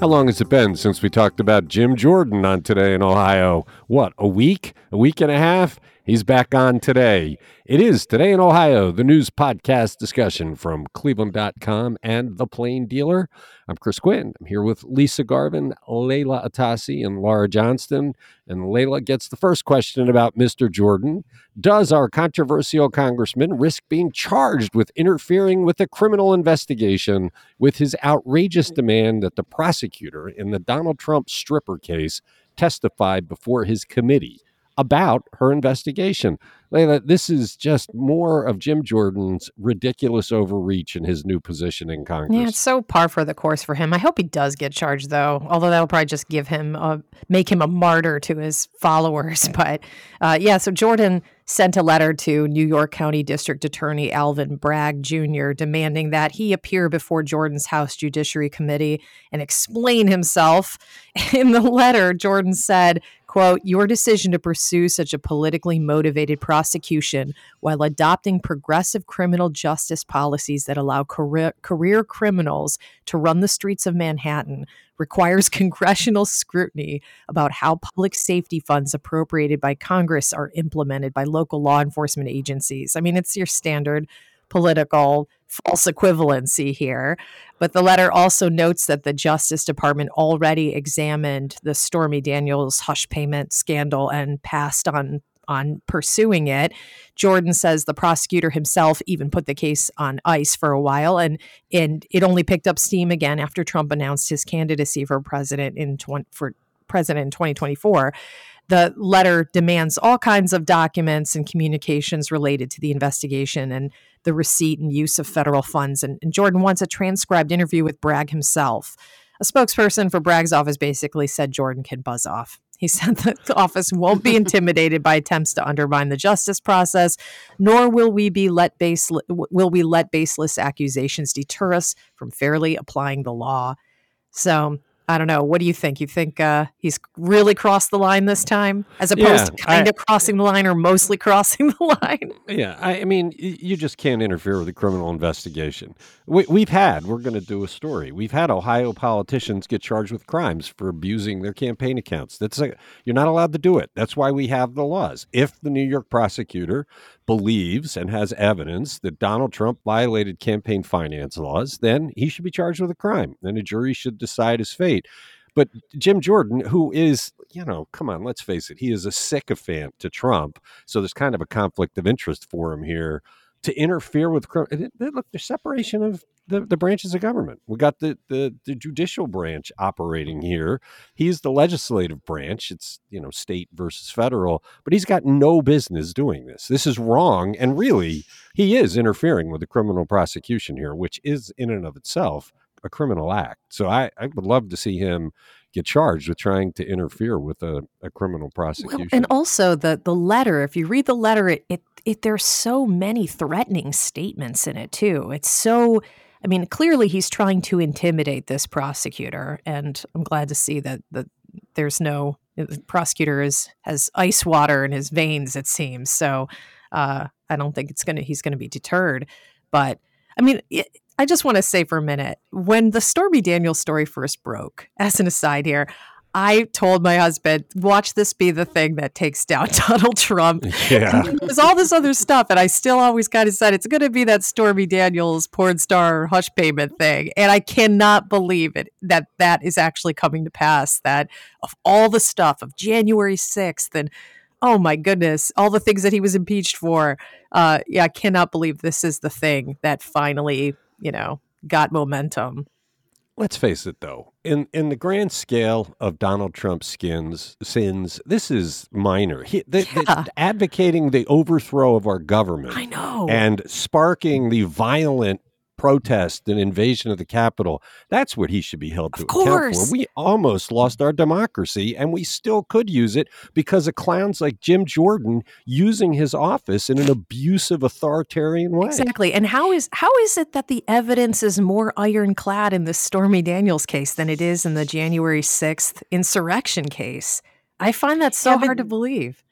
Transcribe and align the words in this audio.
How 0.00 0.06
long 0.06 0.28
has 0.28 0.40
it 0.40 0.48
been 0.48 0.76
since 0.76 1.02
we 1.02 1.10
talked 1.10 1.40
about 1.40 1.68
Jim 1.68 1.94
Jordan 1.94 2.46
on 2.46 2.62
Today 2.62 2.94
in 2.94 3.02
Ohio? 3.02 3.66
What, 3.86 4.14
a 4.16 4.26
week? 4.26 4.72
A 4.90 4.96
week 4.96 5.20
and 5.20 5.30
a 5.30 5.36
half? 5.36 5.78
He's 6.10 6.24
back 6.24 6.56
on 6.56 6.80
today. 6.80 7.38
It 7.64 7.80
is 7.80 8.04
Today 8.04 8.32
in 8.32 8.40
Ohio, 8.40 8.90
the 8.90 9.04
news 9.04 9.30
podcast 9.30 9.98
discussion 9.98 10.56
from 10.56 10.88
Cleveland.com 10.92 11.98
and 12.02 12.36
The 12.36 12.48
Plain 12.48 12.88
Dealer. 12.88 13.28
I'm 13.68 13.76
Chris 13.76 14.00
Quinn. 14.00 14.32
I'm 14.40 14.46
here 14.46 14.64
with 14.64 14.82
Lisa 14.82 15.22
Garvin, 15.22 15.72
Leila 15.86 16.42
Atassi, 16.44 17.06
and 17.06 17.20
Laura 17.20 17.48
Johnston. 17.48 18.14
And 18.48 18.72
Leila 18.72 19.02
gets 19.02 19.28
the 19.28 19.36
first 19.36 19.64
question 19.64 20.08
about 20.08 20.36
Mr. 20.36 20.68
Jordan. 20.68 21.22
Does 21.60 21.92
our 21.92 22.08
controversial 22.08 22.90
congressman 22.90 23.56
risk 23.56 23.84
being 23.88 24.10
charged 24.10 24.74
with 24.74 24.90
interfering 24.96 25.64
with 25.64 25.78
a 25.78 25.86
criminal 25.86 26.34
investigation 26.34 27.30
with 27.60 27.76
his 27.76 27.94
outrageous 28.02 28.72
demand 28.72 29.22
that 29.22 29.36
the 29.36 29.44
prosecutor 29.44 30.28
in 30.28 30.50
the 30.50 30.58
Donald 30.58 30.98
Trump 30.98 31.30
stripper 31.30 31.78
case 31.78 32.20
testify 32.56 33.20
before 33.20 33.64
his 33.64 33.84
committee? 33.84 34.40
About 34.80 35.28
her 35.34 35.52
investigation. 35.52 36.38
Leila, 36.72 37.00
this 37.00 37.28
is 37.28 37.56
just 37.56 37.92
more 37.94 38.44
of 38.44 38.58
Jim 38.58 38.84
Jordan's 38.84 39.50
ridiculous 39.58 40.30
overreach 40.30 40.94
in 40.94 41.04
his 41.04 41.24
new 41.24 41.40
position 41.40 41.90
in 41.90 42.04
Congress. 42.04 42.38
Yeah, 42.38 42.48
it's 42.48 42.58
so 42.58 42.80
par 42.80 43.08
for 43.08 43.24
the 43.24 43.34
course 43.34 43.62
for 43.62 43.74
him. 43.74 43.92
I 43.92 43.98
hope 43.98 44.18
he 44.18 44.22
does 44.22 44.54
get 44.54 44.72
charged, 44.72 45.10
though. 45.10 45.44
Although 45.48 45.70
that'll 45.70 45.88
probably 45.88 46.06
just 46.06 46.28
give 46.28 46.46
him 46.46 46.76
a 46.76 47.02
make 47.28 47.50
him 47.50 47.60
a 47.60 47.66
martyr 47.66 48.20
to 48.20 48.36
his 48.36 48.68
followers. 48.80 49.48
But 49.60 49.80
uh, 50.22 50.38
yeah, 50.40 50.56
so 50.56 50.70
Jordan 50.70 51.22
sent 51.44 51.76
a 51.76 51.82
letter 51.82 52.14
to 52.14 52.46
New 52.48 52.66
York 52.66 52.92
County 52.92 53.22
District 53.22 53.64
Attorney 53.64 54.12
Alvin 54.12 54.56
Bragg 54.56 55.02
Jr. 55.02 55.50
demanding 55.52 56.10
that 56.10 56.32
he 56.32 56.52
appear 56.52 56.88
before 56.88 57.22
Jordan's 57.22 57.66
House 57.66 57.96
Judiciary 57.96 58.48
Committee 58.48 59.02
and 59.32 59.42
explain 59.42 60.06
himself. 60.06 60.78
In 61.34 61.50
the 61.50 61.60
letter, 61.60 62.14
Jordan 62.14 62.54
said, 62.54 63.02
quote, 63.30 63.60
your 63.62 63.86
decision 63.86 64.32
to 64.32 64.40
pursue 64.40 64.88
such 64.88 65.14
a 65.14 65.18
politically 65.18 65.78
motivated 65.78 66.40
prosecution 66.40 67.32
while 67.60 67.80
adopting 67.84 68.40
progressive 68.40 69.06
criminal 69.06 69.50
justice 69.50 70.02
policies 70.02 70.64
that 70.64 70.76
allow 70.76 71.04
career, 71.04 71.54
career 71.62 72.02
criminals 72.02 72.76
to 73.06 73.16
run 73.16 73.38
the 73.38 73.46
streets 73.46 73.86
of 73.86 73.94
Manhattan 73.94 74.66
requires 74.98 75.48
congressional 75.60 76.24
scrutiny 76.24 77.02
about 77.28 77.52
how 77.52 77.76
public 77.76 78.16
safety 78.16 78.58
funds 78.58 78.94
appropriated 78.94 79.60
by 79.60 79.76
Congress 79.76 80.32
are 80.32 80.50
implemented 80.56 81.14
by 81.14 81.22
local 81.22 81.62
law 81.62 81.80
enforcement 81.80 82.28
agencies. 82.28 82.96
I 82.96 83.00
mean, 83.00 83.16
it's 83.16 83.36
your 83.36 83.46
standard 83.46 84.08
political 84.50 85.28
false 85.46 85.84
equivalency 85.84 86.76
here. 86.76 87.16
But 87.58 87.72
the 87.72 87.82
letter 87.82 88.10
also 88.10 88.48
notes 88.48 88.86
that 88.86 89.02
the 89.02 89.12
Justice 89.12 89.64
Department 89.64 90.10
already 90.10 90.74
examined 90.74 91.56
the 91.62 91.74
Stormy 91.74 92.20
Daniels 92.20 92.80
hush 92.80 93.08
payment 93.08 93.52
scandal 93.52 94.08
and 94.10 94.42
passed 94.42 94.86
on 94.86 95.22
on 95.48 95.82
pursuing 95.88 96.46
it. 96.46 96.72
Jordan 97.16 97.52
says 97.52 97.84
the 97.84 97.92
prosecutor 97.92 98.50
himself 98.50 99.02
even 99.06 99.30
put 99.30 99.46
the 99.46 99.54
case 99.54 99.90
on 99.98 100.20
ice 100.24 100.54
for 100.54 100.70
a 100.70 100.80
while 100.80 101.18
and 101.18 101.40
and 101.72 102.06
it 102.12 102.22
only 102.22 102.44
picked 102.44 102.68
up 102.68 102.78
steam 102.78 103.10
again 103.10 103.40
after 103.40 103.64
Trump 103.64 103.90
announced 103.90 104.30
his 104.30 104.44
candidacy 104.44 105.04
for 105.04 105.20
president 105.20 105.76
in 105.76 105.96
20, 105.98 106.26
for 106.30 106.54
president 106.86 107.24
in 107.24 107.30
2024. 107.32 108.12
The 108.68 108.94
letter 108.96 109.48
demands 109.52 109.98
all 109.98 110.16
kinds 110.16 110.52
of 110.52 110.64
documents 110.64 111.34
and 111.34 111.44
communications 111.44 112.30
related 112.30 112.70
to 112.70 112.80
the 112.80 112.92
investigation 112.92 113.72
and 113.72 113.90
the 114.24 114.34
receipt 114.34 114.78
and 114.78 114.92
use 114.92 115.18
of 115.18 115.26
federal 115.26 115.62
funds. 115.62 116.02
And, 116.02 116.18
and 116.22 116.32
Jordan 116.32 116.60
wants 116.60 116.82
a 116.82 116.86
transcribed 116.86 117.52
interview 117.52 117.84
with 117.84 118.00
Bragg 118.00 118.30
himself. 118.30 118.96
A 119.40 119.44
spokesperson 119.44 120.10
for 120.10 120.20
Bragg's 120.20 120.52
office 120.52 120.76
basically 120.76 121.26
said 121.26 121.50
Jordan 121.50 121.82
can 121.82 122.02
buzz 122.02 122.26
off. 122.26 122.60
He 122.78 122.88
said 122.88 123.16
the 123.16 123.54
office 123.54 123.92
won't 123.92 124.24
be 124.24 124.36
intimidated 124.36 125.02
by 125.02 125.14
attempts 125.16 125.54
to 125.54 125.66
undermine 125.66 126.08
the 126.08 126.16
justice 126.16 126.60
process, 126.60 127.16
nor 127.58 127.90
will 127.90 128.10
we 128.10 128.30
be 128.30 128.48
let 128.48 128.78
base 128.78 129.10
will 129.28 129.70
we 129.70 129.82
let 129.82 130.10
baseless 130.10 130.58
accusations 130.58 131.32
deter 131.32 131.74
us 131.74 131.94
from 132.14 132.30
fairly 132.30 132.76
applying 132.76 133.22
the 133.22 133.32
law. 133.32 133.74
So 134.30 134.78
I 135.10 135.18
don't 135.18 135.26
know. 135.26 135.42
What 135.42 135.58
do 135.58 135.66
you 135.66 135.72
think? 135.72 136.00
You 136.00 136.06
think 136.06 136.38
uh, 136.38 136.66
he's 136.78 136.98
really 137.16 137.54
crossed 137.54 137.90
the 137.90 137.98
line 137.98 138.26
this 138.26 138.44
time, 138.44 138.84
as 139.00 139.10
opposed 139.10 139.28
yeah, 139.28 139.44
to 139.44 139.62
kind 139.64 139.88
I, 139.88 139.90
of 139.90 139.96
crossing 139.96 140.36
the 140.36 140.44
line 140.44 140.68
or 140.68 140.74
mostly 140.76 141.16
crossing 141.16 141.68
the 141.68 141.98
line? 142.02 142.32
Yeah, 142.48 142.78
I, 142.80 143.00
I, 143.00 143.04
mean, 143.04 143.32
you 143.36 143.76
just 143.76 143.96
can't 143.96 144.22
interfere 144.22 144.60
with 144.60 144.68
a 144.68 144.72
criminal 144.72 145.10
investigation. 145.10 145.96
We, 146.26 146.60
have 146.60 146.68
had. 146.68 147.06
We're 147.06 147.18
going 147.18 147.34
to 147.34 147.40
do 147.40 147.64
a 147.64 147.68
story. 147.68 148.12
We've 148.12 148.30
had 148.30 148.52
Ohio 148.52 148.92
politicians 148.92 149.66
get 149.66 149.82
charged 149.82 150.12
with 150.12 150.28
crimes 150.28 150.68
for 150.68 150.88
abusing 150.88 151.42
their 151.42 151.52
campaign 151.52 151.98
accounts. 151.98 152.38
That's 152.38 152.60
a, 152.60 152.76
you're 153.04 153.14
not 153.14 153.26
allowed 153.26 153.52
to 153.54 153.58
do 153.58 153.78
it. 153.78 153.90
That's 153.96 154.16
why 154.16 154.30
we 154.30 154.46
have 154.46 154.74
the 154.74 154.84
laws. 154.84 155.26
If 155.32 155.60
the 155.60 155.70
New 155.70 155.82
York 155.84 156.08
prosecutor 156.08 156.86
believes 157.30 157.96
and 157.96 158.10
has 158.10 158.32
evidence 158.32 158.98
that 158.98 159.20
Donald 159.20 159.52
Trump 159.52 159.78
violated 159.84 160.40
campaign 160.40 160.82
finance 160.82 161.36
laws, 161.36 161.78
then 161.80 162.10
he 162.16 162.28
should 162.28 162.42
be 162.42 162.50
charged 162.50 162.80
with 162.80 162.90
a 162.90 162.94
crime. 162.96 163.36
Then 163.40 163.56
a 163.56 163.62
jury 163.62 163.94
should 163.94 164.18
decide 164.18 164.58
his 164.58 164.72
fate. 164.72 165.06
But 165.54 165.68
Jim 165.96 166.20
Jordan, 166.20 166.58
who 166.58 166.90
is, 166.90 167.30
you 167.52 167.64
know, 167.64 167.86
come 167.92 168.10
on, 168.10 168.24
let's 168.24 168.40
face 168.40 168.68
it, 168.68 168.80
he 168.80 168.90
is 168.90 169.06
a 169.06 169.12
sycophant 169.12 169.94
to 170.00 170.10
Trump. 170.10 170.58
So 170.86 171.00
there's 171.00 171.12
kind 171.12 171.36
of 171.36 171.40
a 171.40 171.46
conflict 171.46 171.98
of 171.98 172.06
interest 172.08 172.50
for 172.50 172.72
him 172.72 172.82
here 172.82 173.22
to 173.62 173.72
interfere 173.78 174.30
with 174.30 174.48
look 174.98 175.26
the 175.30 175.38
separation 175.38 176.02
of 176.02 176.24
the, 176.50 176.60
the 176.60 176.76
branches 176.76 177.14
of 177.14 177.20
government. 177.20 177.60
We 177.66 177.76
got 177.76 178.00
the, 178.00 178.18
the 178.28 178.54
the 178.66 178.74
judicial 178.74 179.26
branch 179.26 179.72
operating 179.78 180.42
here. 180.42 180.80
He's 181.14 181.40
the 181.40 181.50
legislative 181.50 182.24
branch. 182.24 182.70
It's 182.70 183.00
you 183.08 183.20
know 183.20 183.30
state 183.30 183.68
versus 183.72 184.10
federal 184.10 184.62
but 184.84 184.92
he's 184.92 185.04
got 185.04 185.24
no 185.24 185.62
business 185.62 186.12
doing 186.12 186.46
this. 186.46 186.68
This 186.68 186.86
is 186.86 186.98
wrong 186.98 187.56
and 187.56 187.78
really 187.78 188.24
he 188.54 188.76
is 188.76 188.96
interfering 188.96 189.50
with 189.50 189.60
the 189.60 189.66
criminal 189.66 190.06
prosecution 190.06 190.76
here 190.76 190.94
which 190.94 191.20
is 191.24 191.52
in 191.56 191.70
and 191.70 191.86
of 191.86 191.96
itself 191.96 192.52
a 192.82 192.88
criminal 192.88 193.32
act. 193.32 193.60
So 193.70 193.88
i 193.88 194.10
i 194.18 194.26
would 194.26 194.46
love 194.46 194.68
to 194.70 194.76
see 194.76 194.98
him 194.98 195.32
get 195.72 195.86
charged 195.86 196.28
with 196.28 196.38
trying 196.38 196.72
to 196.72 196.84
interfere 196.84 197.38
with 197.38 197.62
a, 197.62 197.82
a 198.02 198.10
criminal 198.10 198.50
prosecution. 198.50 198.98
Well, 198.98 199.08
and 199.12 199.26
also 199.30 199.76
the 199.76 200.00
the 200.02 200.14
letter, 200.14 200.62
if 200.62 200.76
you 200.76 200.86
read 200.86 201.06
the 201.06 201.14
letter, 201.14 201.48
it, 201.48 201.64
it 201.68 201.82
it 202.04 202.22
there's 202.22 202.44
so 202.44 202.86
many 202.86 203.26
threatening 203.26 203.92
statements 203.92 204.66
in 204.66 204.76
it 204.76 204.92
too. 204.92 205.30
It's 205.30 205.50
so 205.50 206.02
I 206.42 206.48
mean, 206.48 206.66
clearly 206.66 207.08
he's 207.08 207.28
trying 207.28 207.62
to 207.62 207.80
intimidate 207.80 208.46
this 208.46 208.66
prosecutor, 208.66 209.60
and 209.66 210.02
I'm 210.14 210.22
glad 210.22 210.48
to 210.48 210.54
see 210.54 210.80
that 210.80 211.02
that 211.10 211.26
there's 211.74 212.00
no 212.00 212.36
the 212.56 212.82
prosecutor 212.86 213.42
is 213.42 213.68
has 213.82 214.10
ice 214.14 214.44
water 214.44 214.84
in 214.84 214.92
his 214.92 215.10
veins. 215.10 215.56
It 215.56 215.66
seems 215.66 216.10
so. 216.10 216.48
Uh, 216.92 217.28
I 217.48 217.56
don't 217.56 217.74
think 217.74 217.90
it's 217.90 218.04
gonna 218.04 218.22
he's 218.22 218.42
gonna 218.42 218.56
be 218.56 218.68
deterred, 218.68 219.26
but 219.70 219.98
I 220.38 220.42
mean, 220.42 220.60
it, 220.70 220.88
I 221.18 221.26
just 221.26 221.44
want 221.44 221.56
to 221.56 221.62
say 221.62 221.84
for 221.84 221.98
a 221.98 222.02
minute 222.02 222.38
when 222.50 222.90
the 222.90 223.00
Stormy 223.00 223.42
Daniels 223.42 223.78
story 223.78 224.06
first 224.06 224.42
broke, 224.42 224.88
as 224.98 225.20
an 225.20 225.26
aside 225.26 225.66
here, 225.66 225.86
I 226.34 226.62
told 226.72 227.02
my 227.02 227.16
husband, 227.16 227.64
watch 227.74 228.14
this 228.14 228.32
be 228.32 228.50
the 228.50 228.64
thing 228.64 228.96
that 228.96 229.14
takes 229.14 229.44
down 229.44 229.68
Donald 229.88 230.16
Trump. 230.16 230.64
Yeah. 230.88 231.22
There's 231.40 231.58
all 231.58 231.74
this 231.74 231.92
other 231.92 232.14
stuff. 232.14 232.46
And 232.50 232.58
I 232.58 232.68
still 232.68 232.98
always 232.98 233.26
kind 233.26 233.48
of 233.48 233.54
said 233.54 233.74
it's 233.74 233.86
going 233.86 234.00
to 234.00 234.10
be 234.10 234.24
that 234.24 234.44
Stormy 234.44 234.86
Daniels 234.86 235.46
porn 235.46 235.78
star 235.78 236.26
hush 236.26 236.48
payment 236.56 236.98
thing. 236.98 237.30
And 237.36 237.50
I 237.50 237.60
cannot 237.60 238.28
believe 238.28 238.76
it 238.76 238.88
that 239.02 239.26
that 239.38 239.64
is 239.64 239.76
actually 239.76 240.14
coming 240.14 240.44
to 240.44 240.50
pass. 240.50 241.00
That 241.00 241.28
of 241.62 241.74
all 241.84 242.08
the 242.08 242.20
stuff 242.20 242.62
of 242.62 242.76
January 242.76 243.36
6th 243.36 243.94
and 243.94 244.10
oh 244.62 244.78
my 244.78 244.96
goodness, 244.96 245.50
all 245.56 245.70
the 245.70 245.80
things 245.80 246.02
that 246.02 246.12
he 246.12 246.20
was 246.20 246.34
impeached 246.34 246.76
for. 246.76 247.18
Uh, 247.52 247.80
yeah, 247.86 248.04
I 248.04 248.08
cannot 248.08 248.52
believe 248.52 248.78
this 248.78 249.04
is 249.04 249.20
the 249.20 249.30
thing 249.30 249.76
that 249.82 250.02
finally, 250.02 250.74
you 251.00 251.10
know, 251.10 251.40
got 251.66 251.92
momentum. 251.92 252.66
Let's 253.40 253.56
face 253.56 253.86
it, 253.86 253.96
though. 254.00 254.34
In 254.44 254.68
in 254.74 254.90
the 254.90 254.96
grand 254.96 255.32
scale 255.32 255.96
of 255.98 256.18
Donald 256.18 256.52
Trump's 256.52 256.88
skins 256.88 257.56
sins, 257.62 258.20
this 258.26 258.50
is 258.50 258.86
minor. 258.92 259.44
He, 259.44 259.64
the, 259.66 259.80
yeah. 259.80 260.24
the, 260.24 260.32
advocating 260.36 261.08
the 261.08 261.26
overthrow 261.26 261.96
of 261.96 262.06
our 262.06 262.18
government. 262.18 262.76
I 262.76 262.84
know, 262.84 263.26
and 263.30 263.62
sparking 263.64 264.50
the 264.50 264.64
violent 264.64 265.40
protest 265.80 266.46
and 266.46 266.60
invasion 266.60 267.10
of 267.10 267.16
the 267.16 267.24
Capitol. 267.24 267.82
That's 268.10 268.36
what 268.36 268.50
he 268.50 268.60
should 268.60 268.80
be 268.80 268.90
held 268.90 269.14
to 269.14 269.20
Of 269.20 269.24
account 269.24 269.46
course. 269.48 269.86
for. 269.88 269.92
We 269.92 270.06
almost 270.14 270.70
lost 270.70 271.00
our 271.00 271.10
democracy, 271.12 271.96
and 271.96 272.12
we 272.12 272.22
still 272.22 272.62
could 272.64 272.90
use 272.90 273.16
it 273.16 273.28
because 273.54 273.88
of 273.88 273.94
clowns 273.94 274.42
like 274.42 274.60
Jim 274.60 274.84
Jordan 274.84 275.42
using 275.64 276.12
his 276.12 276.34
office 276.34 276.90
in 276.90 276.98
an 276.98 277.10
abusive, 277.10 277.82
authoritarian 277.82 278.72
way. 278.72 278.88
Exactly. 278.88 279.32
And 279.32 279.46
how 279.46 279.72
is 279.72 279.88
how 279.92 280.10
is 280.18 280.36
it 280.36 280.52
that 280.52 280.68
the 280.68 280.84
evidence 280.86 281.42
is 281.42 281.58
more 281.58 281.94
ironclad 281.96 282.74
in 282.74 282.84
the 282.84 282.92
Stormy 282.92 283.40
Daniels 283.40 283.86
case 283.86 284.12
than 284.12 284.28
it 284.28 284.42
is 284.42 284.66
in 284.66 284.74
the 284.74 284.84
January 284.84 285.40
6th 285.40 286.02
insurrection 286.10 286.90
case? 286.90 287.40
I 287.78 287.92
find 287.92 288.20
that 288.20 288.34
so 288.34 288.50
Yeah, 288.50 288.56
but- 288.58 288.66
hard 288.66 288.78
to 288.78 288.84
believe. 288.84 289.42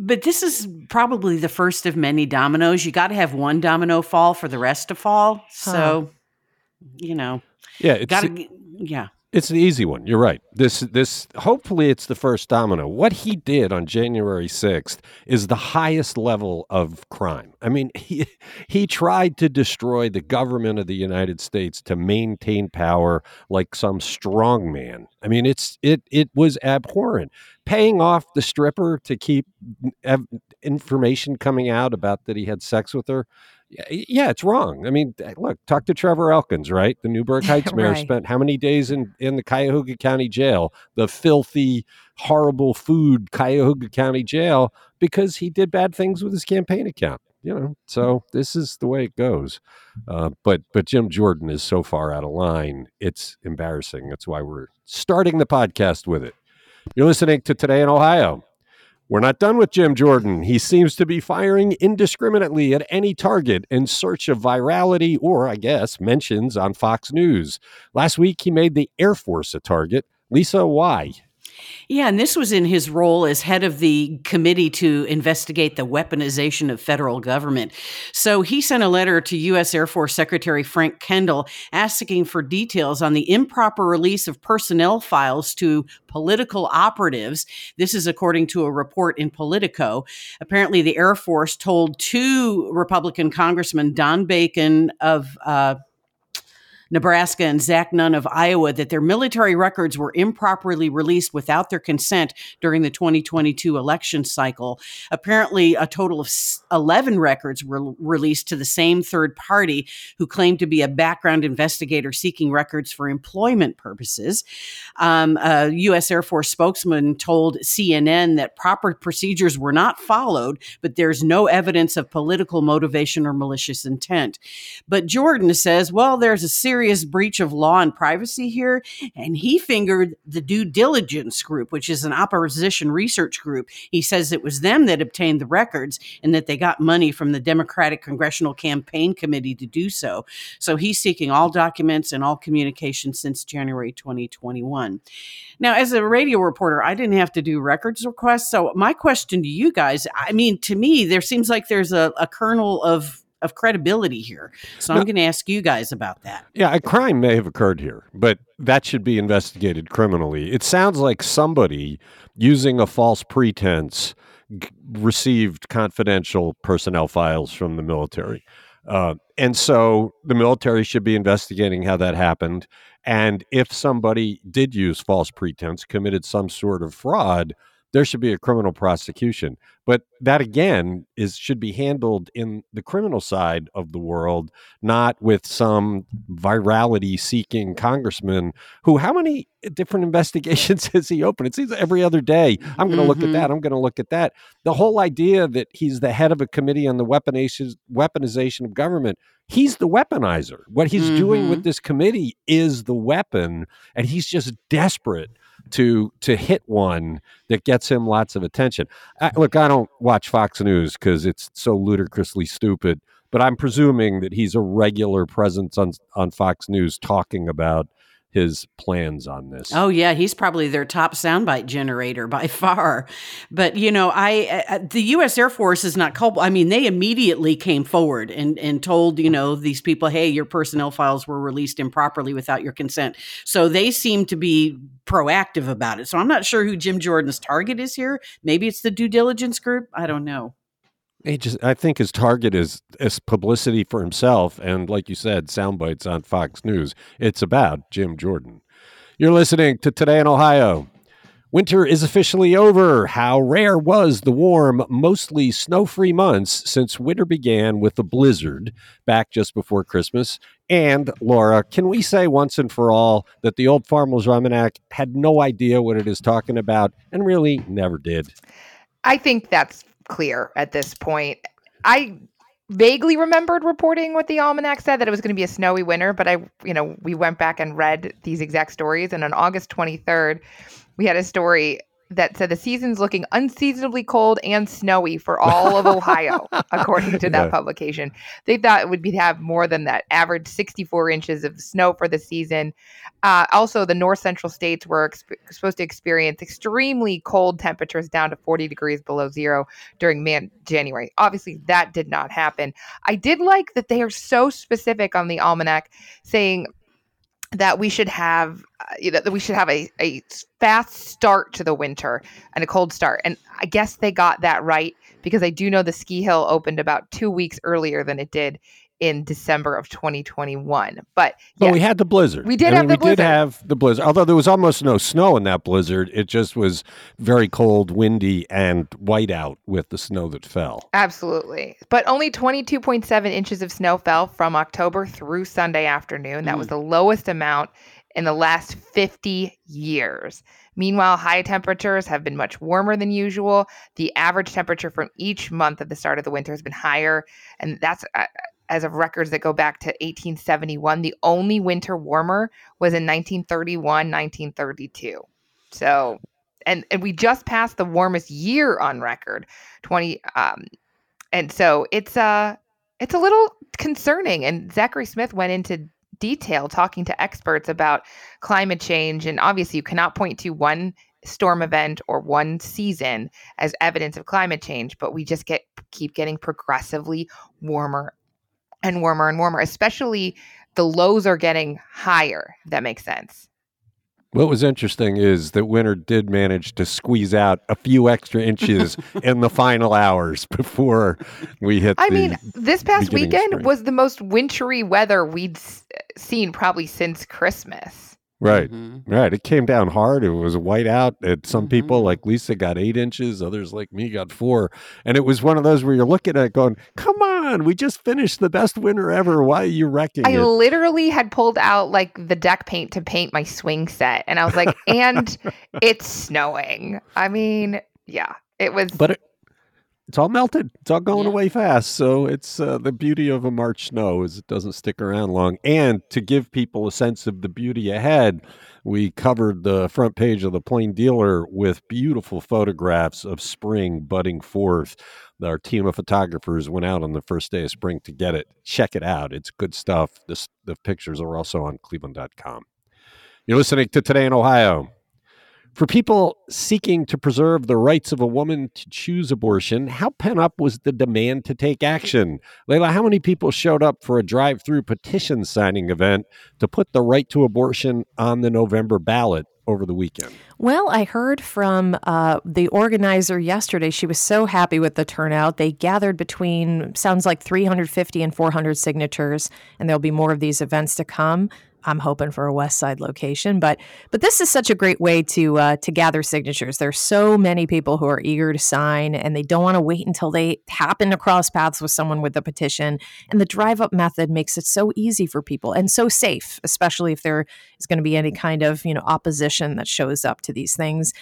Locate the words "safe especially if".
486.08-487.22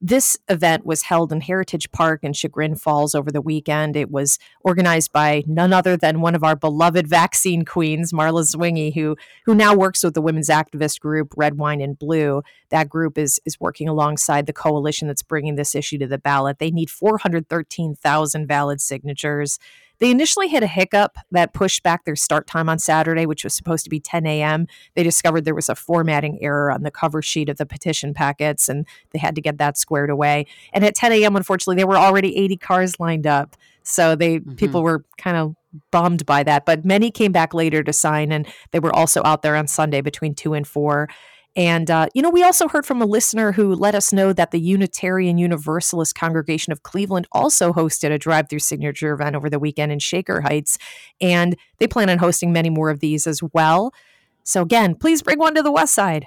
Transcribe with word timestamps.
This 0.00 0.36
event 0.48 0.84
was 0.84 1.02
held 1.02 1.32
in 1.32 1.40
Heritage 1.40 1.90
Park 1.90 2.24
in 2.24 2.32
Chagrin 2.32 2.74
Falls 2.74 3.14
over 3.14 3.30
the 3.30 3.40
weekend. 3.40 3.96
It 3.96 4.10
was 4.10 4.38
organized 4.60 5.12
by 5.12 5.44
none 5.46 5.72
other 5.72 5.96
than 5.96 6.20
one 6.20 6.34
of 6.34 6.44
our 6.44 6.56
beloved 6.56 7.06
vaccine 7.06 7.64
queens, 7.64 8.12
Marla 8.12 8.42
Zwingy, 8.42 8.94
who 8.94 9.16
who 9.44 9.54
now 9.54 9.74
works 9.74 10.02
with 10.02 10.14
the 10.14 10.22
women's 10.22 10.48
activist 10.48 11.00
group 11.00 11.32
Red 11.36 11.58
Wine 11.58 11.80
and 11.80 11.98
Blue. 11.98 12.42
That 12.70 12.88
group 12.88 13.16
is 13.16 13.40
is 13.44 13.60
working 13.60 13.88
alongside 13.88 14.46
the 14.46 14.52
coalition 14.52 15.08
that's 15.08 15.22
bringing 15.22 15.56
this 15.56 15.74
issue 15.74 15.98
to 15.98 16.06
the 16.06 16.18
ballot. 16.18 16.58
They 16.58 16.70
need 16.70 16.90
413,000 16.90 18.46
valid 18.46 18.80
signatures. 18.80 19.58
They 19.98 20.10
initially 20.10 20.48
hit 20.48 20.62
a 20.62 20.66
hiccup 20.66 21.16
that 21.30 21.54
pushed 21.54 21.82
back 21.82 22.04
their 22.04 22.16
start 22.16 22.46
time 22.46 22.68
on 22.68 22.78
Saturday, 22.78 23.26
which 23.26 23.44
was 23.44 23.54
supposed 23.54 23.84
to 23.84 23.90
be 23.90 24.00
10 24.00 24.26
a.m. 24.26 24.66
They 24.94 25.02
discovered 25.02 25.44
there 25.44 25.54
was 25.54 25.68
a 25.68 25.74
formatting 25.74 26.42
error 26.42 26.70
on 26.70 26.82
the 26.82 26.90
cover 26.90 27.22
sheet 27.22 27.48
of 27.48 27.56
the 27.56 27.66
petition 27.66 28.14
packets, 28.14 28.68
and 28.68 28.86
they 29.10 29.18
had 29.18 29.34
to 29.34 29.40
get 29.40 29.58
that 29.58 29.78
squared 29.78 30.10
away. 30.10 30.46
And 30.72 30.84
at 30.84 30.94
10 30.94 31.12
a.m., 31.12 31.36
unfortunately, 31.36 31.76
there 31.76 31.86
were 31.86 31.96
already 31.96 32.36
80 32.36 32.56
cars 32.56 33.00
lined 33.00 33.26
up. 33.26 33.56
So 33.82 34.16
they 34.16 34.38
mm-hmm. 34.38 34.54
people 34.54 34.82
were 34.82 35.04
kind 35.18 35.36
of 35.36 35.54
bummed 35.90 36.24
by 36.26 36.42
that, 36.42 36.64
but 36.64 36.84
many 36.84 37.10
came 37.10 37.32
back 37.32 37.52
later 37.52 37.82
to 37.82 37.92
sign, 37.92 38.32
and 38.32 38.46
they 38.70 38.80
were 38.80 38.94
also 38.94 39.22
out 39.24 39.42
there 39.42 39.56
on 39.56 39.66
Sunday 39.66 40.00
between 40.00 40.34
two 40.34 40.54
and 40.54 40.66
four. 40.66 41.08
And, 41.56 41.88
uh, 41.90 42.08
you 42.14 42.22
know, 42.22 42.30
we 42.30 42.42
also 42.42 42.66
heard 42.66 42.84
from 42.84 43.00
a 43.00 43.06
listener 43.06 43.52
who 43.52 43.74
let 43.74 43.94
us 43.94 44.12
know 44.12 44.32
that 44.32 44.50
the 44.50 44.58
Unitarian 44.58 45.38
Universalist 45.38 46.14
Congregation 46.16 46.72
of 46.72 46.82
Cleveland 46.82 47.28
also 47.30 47.72
hosted 47.72 48.10
a 48.10 48.18
drive 48.18 48.48
through 48.48 48.58
signature 48.58 49.12
event 49.12 49.36
over 49.36 49.48
the 49.48 49.60
weekend 49.60 49.92
in 49.92 50.00
Shaker 50.00 50.40
Heights. 50.40 50.78
And 51.20 51.56
they 51.78 51.86
plan 51.86 52.10
on 52.10 52.18
hosting 52.18 52.52
many 52.52 52.70
more 52.70 52.90
of 52.90 52.98
these 52.98 53.26
as 53.26 53.40
well. 53.52 53.94
So, 54.42 54.62
again, 54.62 54.96
please 54.96 55.22
bring 55.22 55.38
one 55.38 55.54
to 55.54 55.62
the 55.62 55.72
West 55.72 55.94
Side. 55.94 56.26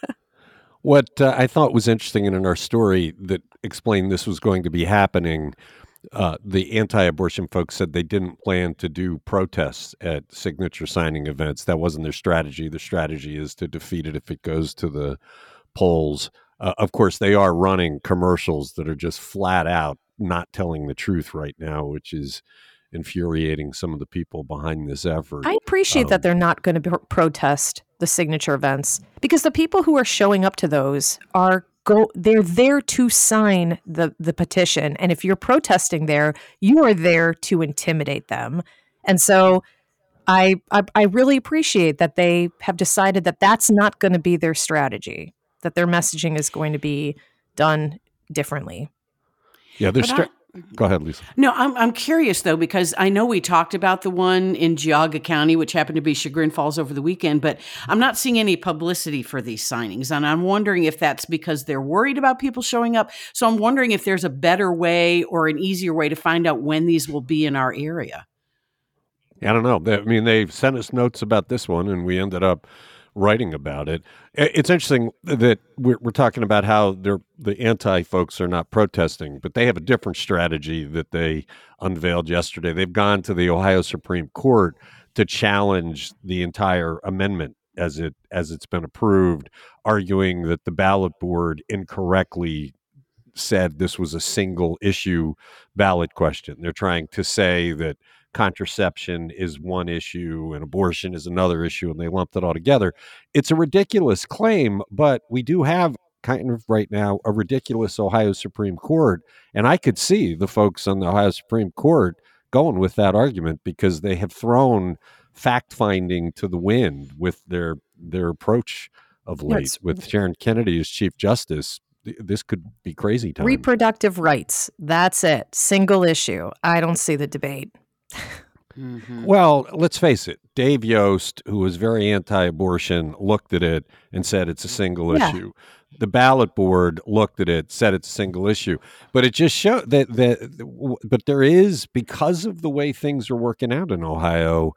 what 0.82 1.20
uh, 1.20 1.34
I 1.36 1.46
thought 1.46 1.72
was 1.72 1.88
interesting 1.88 2.26
in 2.26 2.44
our 2.44 2.56
story 2.56 3.14
that 3.20 3.42
explained 3.62 4.12
this 4.12 4.26
was 4.26 4.38
going 4.38 4.62
to 4.64 4.70
be 4.70 4.84
happening 4.84 5.54
uh, 6.12 6.36
the 6.44 6.78
anti-abortion 6.78 7.48
folks 7.48 7.76
said 7.76 7.92
they 7.92 8.02
didn't 8.02 8.40
plan 8.40 8.74
to 8.74 8.88
do 8.88 9.18
protests 9.24 9.94
at 10.00 10.24
signature 10.32 10.86
signing 10.86 11.26
events. 11.26 11.64
That 11.64 11.78
wasn't 11.78 12.02
their 12.02 12.12
strategy. 12.12 12.68
Their 12.68 12.80
strategy 12.80 13.36
is 13.36 13.54
to 13.56 13.68
defeat 13.68 14.06
it 14.06 14.16
if 14.16 14.30
it 14.30 14.42
goes 14.42 14.74
to 14.74 14.88
the 14.88 15.18
polls. 15.74 16.30
Uh, 16.58 16.74
of 16.78 16.92
course, 16.92 17.18
they 17.18 17.34
are 17.34 17.54
running 17.54 18.00
commercials 18.02 18.72
that 18.72 18.88
are 18.88 18.94
just 18.94 19.20
flat 19.20 19.66
out 19.66 19.98
not 20.18 20.52
telling 20.52 20.86
the 20.86 20.94
truth 20.94 21.34
right 21.34 21.56
now, 21.58 21.84
which 21.84 22.12
is 22.12 22.42
infuriating 22.92 23.72
some 23.72 23.92
of 23.92 23.98
the 23.98 24.06
people 24.06 24.44
behind 24.44 24.88
this 24.88 25.06
effort. 25.06 25.46
I 25.46 25.56
appreciate 25.64 26.04
Um, 26.04 26.10
that 26.10 26.22
they're 26.22 26.34
not 26.34 26.62
going 26.62 26.74
to 26.80 26.90
pr- 26.90 26.96
protest 27.08 27.82
the 28.00 28.06
signature 28.06 28.54
events 28.54 29.00
because 29.20 29.42
the 29.42 29.50
people 29.50 29.84
who 29.84 29.96
are 29.96 30.04
showing 30.04 30.44
up 30.44 30.56
to 30.56 30.68
those 30.68 31.18
are 31.34 31.64
go 31.84 32.08
they're 32.14 32.42
there 32.42 32.80
to 32.80 33.08
sign 33.08 33.78
the 33.86 34.14
the 34.20 34.32
petition. 34.32 34.96
And 34.98 35.10
if 35.12 35.24
you're 35.24 35.36
protesting 35.36 36.06
there 36.06 36.34
you 36.60 36.84
are 36.84 36.94
there 36.94 37.34
to 37.34 37.62
intimidate 37.62 38.28
them. 38.28 38.62
And 39.04 39.20
so 39.20 39.62
I, 40.26 40.56
I 40.70 40.82
I 40.94 41.02
really 41.04 41.36
appreciate 41.36 41.98
that 41.98 42.16
they 42.16 42.48
have 42.60 42.76
decided 42.76 43.24
that 43.24 43.40
that's 43.40 43.70
not 43.70 43.98
going 43.98 44.12
to 44.12 44.20
be 44.20 44.36
their 44.36 44.54
strategy 44.54 45.34
that 45.62 45.74
their 45.74 45.86
messaging 45.86 46.38
is 46.38 46.50
going 46.50 46.72
to 46.72 46.78
be 46.78 47.16
done 47.56 47.98
differently. 48.30 48.88
Yeah, 49.78 49.90
they're 49.90 50.02
But 50.02 50.10
I- 50.10 50.14
stra- 50.14 50.30
Go 50.76 50.84
ahead, 50.84 51.02
Lisa. 51.02 51.22
No, 51.38 51.50
I'm 51.54 51.74
I'm 51.78 51.92
curious 51.92 52.42
though 52.42 52.58
because 52.58 52.92
I 52.98 53.08
know 53.08 53.24
we 53.24 53.40
talked 53.40 53.72
about 53.72 54.02
the 54.02 54.10
one 54.10 54.54
in 54.54 54.76
Geauga 54.76 55.22
County, 55.22 55.56
which 55.56 55.72
happened 55.72 55.96
to 55.96 56.02
be 56.02 56.12
Chagrin 56.12 56.50
Falls 56.50 56.78
over 56.78 56.92
the 56.92 57.00
weekend, 57.00 57.40
but 57.40 57.58
I'm 57.88 57.98
not 57.98 58.18
seeing 58.18 58.38
any 58.38 58.56
publicity 58.56 59.22
for 59.22 59.40
these 59.40 59.66
signings, 59.66 60.14
and 60.14 60.26
I'm 60.26 60.42
wondering 60.42 60.84
if 60.84 60.98
that's 60.98 61.24
because 61.24 61.64
they're 61.64 61.80
worried 61.80 62.18
about 62.18 62.38
people 62.38 62.62
showing 62.62 62.98
up. 62.98 63.10
So 63.32 63.48
I'm 63.48 63.56
wondering 63.56 63.92
if 63.92 64.04
there's 64.04 64.24
a 64.24 64.30
better 64.30 64.70
way 64.70 65.22
or 65.24 65.48
an 65.48 65.58
easier 65.58 65.94
way 65.94 66.10
to 66.10 66.16
find 66.16 66.46
out 66.46 66.60
when 66.60 66.84
these 66.84 67.08
will 67.08 67.22
be 67.22 67.46
in 67.46 67.56
our 67.56 67.72
area. 67.72 68.26
I 69.40 69.52
don't 69.54 69.62
know. 69.62 69.78
They- 69.78 69.98
I 69.98 70.02
mean, 70.02 70.24
they 70.24 70.46
sent 70.46 70.76
us 70.76 70.92
notes 70.92 71.22
about 71.22 71.48
this 71.48 71.66
one, 71.66 71.88
and 71.88 72.04
we 72.04 72.18
ended 72.18 72.42
up 72.42 72.66
writing 73.14 73.52
about 73.52 73.88
it. 73.88 74.02
It's 74.34 74.70
interesting 74.70 75.10
that 75.24 75.58
we're, 75.76 75.98
we're 76.00 76.10
talking 76.10 76.42
about 76.42 76.64
how 76.64 76.92
the 76.92 77.20
anti 77.60 78.02
folks 78.02 78.40
are 78.40 78.48
not 78.48 78.70
protesting, 78.70 79.38
but 79.38 79.54
they 79.54 79.66
have 79.66 79.76
a 79.76 79.80
different 79.80 80.16
strategy 80.16 80.84
that 80.84 81.10
they 81.10 81.46
unveiled 81.80 82.28
yesterday. 82.28 82.72
They've 82.72 82.92
gone 82.92 83.22
to 83.22 83.34
the 83.34 83.50
Ohio 83.50 83.82
Supreme 83.82 84.28
Court 84.28 84.76
to 85.14 85.24
challenge 85.24 86.12
the 86.24 86.42
entire 86.42 86.98
amendment 87.04 87.56
as 87.76 87.98
it 87.98 88.14
as 88.30 88.50
it's 88.50 88.66
been 88.66 88.84
approved, 88.84 89.50
arguing 89.84 90.42
that 90.42 90.64
the 90.64 90.70
ballot 90.70 91.12
board 91.20 91.62
incorrectly 91.68 92.72
said 93.34 93.78
this 93.78 93.98
was 93.98 94.14
a 94.14 94.20
single 94.20 94.78
issue 94.82 95.34
ballot 95.74 96.14
question. 96.14 96.56
They're 96.60 96.72
trying 96.72 97.08
to 97.08 97.24
say 97.24 97.72
that 97.72 97.96
contraception 98.32 99.30
is 99.30 99.60
one 99.60 99.88
issue 99.88 100.52
and 100.54 100.62
abortion 100.62 101.14
is 101.14 101.26
another 101.26 101.64
issue, 101.64 101.90
and 101.90 102.00
they 102.00 102.08
lumped 102.08 102.36
it 102.36 102.44
all 102.44 102.54
together. 102.54 102.92
It's 103.34 103.50
a 103.50 103.54
ridiculous 103.56 104.26
claim, 104.26 104.82
but 104.90 105.22
we 105.30 105.42
do 105.42 105.62
have 105.62 105.96
kind 106.22 106.50
of 106.50 106.64
right 106.68 106.90
now 106.90 107.18
a 107.24 107.32
ridiculous 107.32 107.98
Ohio 107.98 108.32
Supreme 108.32 108.76
Court. 108.76 109.22
And 109.54 109.66
I 109.66 109.76
could 109.76 109.98
see 109.98 110.34
the 110.34 110.48
folks 110.48 110.86
on 110.86 111.00
the 111.00 111.06
Ohio 111.08 111.30
Supreme 111.30 111.72
Court 111.72 112.16
going 112.52 112.78
with 112.78 112.94
that 112.94 113.14
argument 113.14 113.60
because 113.64 114.00
they 114.00 114.16
have 114.16 114.32
thrown 114.32 114.96
fact 115.32 115.72
finding 115.72 116.32
to 116.32 116.46
the 116.46 116.58
wind 116.58 117.12
with 117.18 117.42
their 117.46 117.76
their 117.98 118.28
approach 118.28 118.90
of 119.26 119.42
late 119.42 119.58
it's- 119.58 119.78
with 119.82 120.06
Sharon 120.06 120.34
Kennedy 120.38 120.78
as 120.78 120.88
Chief 120.88 121.16
Justice. 121.16 121.80
This 122.04 122.42
could 122.42 122.64
be 122.82 122.94
crazy 122.94 123.32
time. 123.32 123.46
reproductive 123.46 124.18
rights 124.18 124.68
that's 124.80 125.22
it 125.22 125.46
single 125.54 126.02
issue 126.02 126.50
i 126.64 126.80
don't 126.80 126.98
see 126.98 127.14
the 127.14 127.28
debate 127.28 127.70
Mhm. 128.76 129.24
Well, 129.24 129.66
let's 129.72 129.98
face 129.98 130.26
it. 130.28 130.40
Dave 130.54 130.84
Yost, 130.84 131.42
who 131.46 131.58
was 131.58 131.76
very 131.76 132.10
anti-abortion, 132.10 133.14
looked 133.20 133.52
at 133.52 133.62
it 133.62 133.84
and 134.12 134.24
said 134.24 134.48
it's 134.48 134.64
a 134.64 134.68
single 134.68 135.16
Yeah. 135.16 135.28
issue. 135.28 135.52
The 135.98 136.06
ballot 136.06 136.54
board 136.54 136.98
looked 137.06 137.38
at 137.38 137.50
it, 137.50 137.70
said 137.70 137.92
it's 137.92 138.08
a 138.08 138.12
single 138.12 138.48
issue. 138.48 138.78
But 139.12 139.26
it 139.26 139.34
just 139.34 139.54
showed 139.54 139.90
that 139.90 140.14
that. 140.14 140.98
But 141.04 141.26
there 141.26 141.42
is 141.42 141.86
because 141.86 142.46
of 142.46 142.62
the 142.62 142.70
way 142.70 142.92
things 142.92 143.30
are 143.30 143.36
working 143.36 143.72
out 143.72 143.92
in 143.92 144.02
Ohio, 144.02 144.72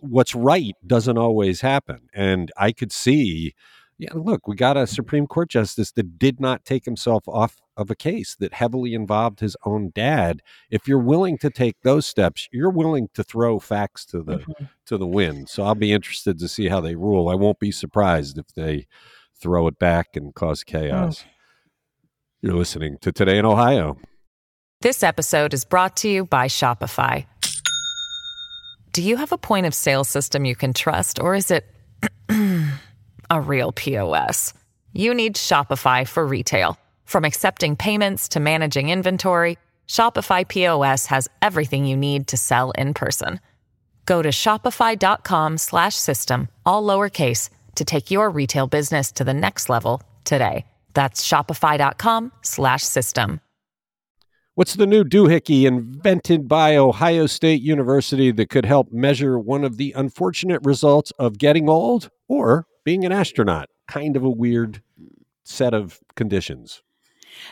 what's 0.00 0.34
right 0.34 0.74
doesn't 0.84 1.16
always 1.16 1.60
happen. 1.60 2.08
And 2.12 2.50
I 2.56 2.72
could 2.72 2.90
see, 2.92 3.54
yeah, 3.98 4.10
look, 4.14 4.48
we 4.48 4.56
got 4.56 4.76
a 4.76 4.86
Supreme 4.86 5.26
Court 5.26 5.48
justice 5.48 5.92
that 5.92 6.18
did 6.18 6.40
not 6.40 6.64
take 6.64 6.84
himself 6.84 7.28
off 7.28 7.56
of 7.76 7.90
a 7.90 7.94
case 7.94 8.34
that 8.36 8.54
heavily 8.54 8.94
involved 8.94 9.40
his 9.40 9.56
own 9.64 9.92
dad. 9.94 10.42
If 10.70 10.88
you're 10.88 10.98
willing 10.98 11.38
to 11.38 11.50
take 11.50 11.76
those 11.82 12.06
steps, 12.06 12.48
you're 12.52 12.70
willing 12.70 13.08
to 13.14 13.22
throw 13.22 13.58
facts 13.58 14.04
to 14.06 14.22
the 14.22 14.38
mm-hmm. 14.38 14.64
to 14.86 14.98
the 14.98 15.06
wind. 15.06 15.48
So 15.48 15.62
I'll 15.62 15.74
be 15.74 15.92
interested 15.92 16.38
to 16.38 16.48
see 16.48 16.68
how 16.68 16.80
they 16.80 16.96
rule. 16.96 17.28
I 17.28 17.34
won't 17.34 17.58
be 17.58 17.70
surprised 17.70 18.38
if 18.38 18.46
they 18.54 18.86
throw 19.40 19.66
it 19.68 19.78
back 19.78 20.16
and 20.16 20.34
cause 20.34 20.62
mm. 20.62 20.66
chaos. 20.66 21.24
You're 22.40 22.56
listening 22.56 22.98
to 23.02 23.12
Today 23.12 23.38
in 23.38 23.46
Ohio. 23.46 23.98
This 24.80 25.04
episode 25.04 25.54
is 25.54 25.64
brought 25.64 25.96
to 25.98 26.08
you 26.08 26.24
by 26.24 26.48
Shopify. 26.48 27.24
Do 28.92 29.00
you 29.00 29.16
have 29.16 29.30
a 29.30 29.38
point 29.38 29.66
of 29.66 29.74
sale 29.74 30.02
system 30.02 30.44
you 30.44 30.56
can 30.56 30.72
trust, 30.72 31.20
or 31.20 31.36
is 31.36 31.52
it 31.52 31.64
a 33.32 33.40
real 33.40 33.72
POS? 33.72 34.52
You 34.92 35.14
need 35.14 35.36
Shopify 35.36 36.06
for 36.06 36.24
retail. 36.24 36.78
From 37.06 37.24
accepting 37.24 37.76
payments 37.76 38.28
to 38.28 38.40
managing 38.40 38.90
inventory, 38.90 39.58
Shopify 39.88 40.46
POS 40.46 41.06
has 41.06 41.28
everything 41.40 41.86
you 41.86 41.96
need 41.96 42.28
to 42.28 42.36
sell 42.36 42.72
in 42.72 42.92
person. 42.92 43.40
Go 44.04 44.20
to 44.20 44.28
shopify.com 44.28 45.56
slash 45.58 45.94
system, 45.94 46.48
all 46.66 46.84
lowercase, 46.84 47.48
to 47.76 47.84
take 47.84 48.10
your 48.10 48.28
retail 48.28 48.66
business 48.66 49.10
to 49.12 49.24
the 49.24 49.34
next 49.34 49.70
level 49.70 50.02
today. 50.24 50.66
That's 50.92 51.26
shopify.com 51.26 52.32
slash 52.42 52.82
system. 52.82 53.40
What's 54.54 54.74
the 54.74 54.86
new 54.86 55.04
doohickey 55.04 55.64
invented 55.64 56.46
by 56.48 56.76
Ohio 56.76 57.26
State 57.26 57.62
University 57.62 58.30
that 58.32 58.50
could 58.50 58.66
help 58.66 58.92
measure 58.92 59.38
one 59.38 59.64
of 59.64 59.78
the 59.78 59.94
unfortunate 59.96 60.60
results 60.62 61.10
of 61.12 61.38
getting 61.38 61.70
old 61.70 62.10
or 62.28 62.66
being 62.84 63.04
an 63.04 63.12
astronaut? 63.12 63.68
Kind 63.88 64.16
of 64.16 64.24
a 64.24 64.30
weird 64.30 64.82
set 65.44 65.74
of 65.74 66.00
conditions. 66.14 66.82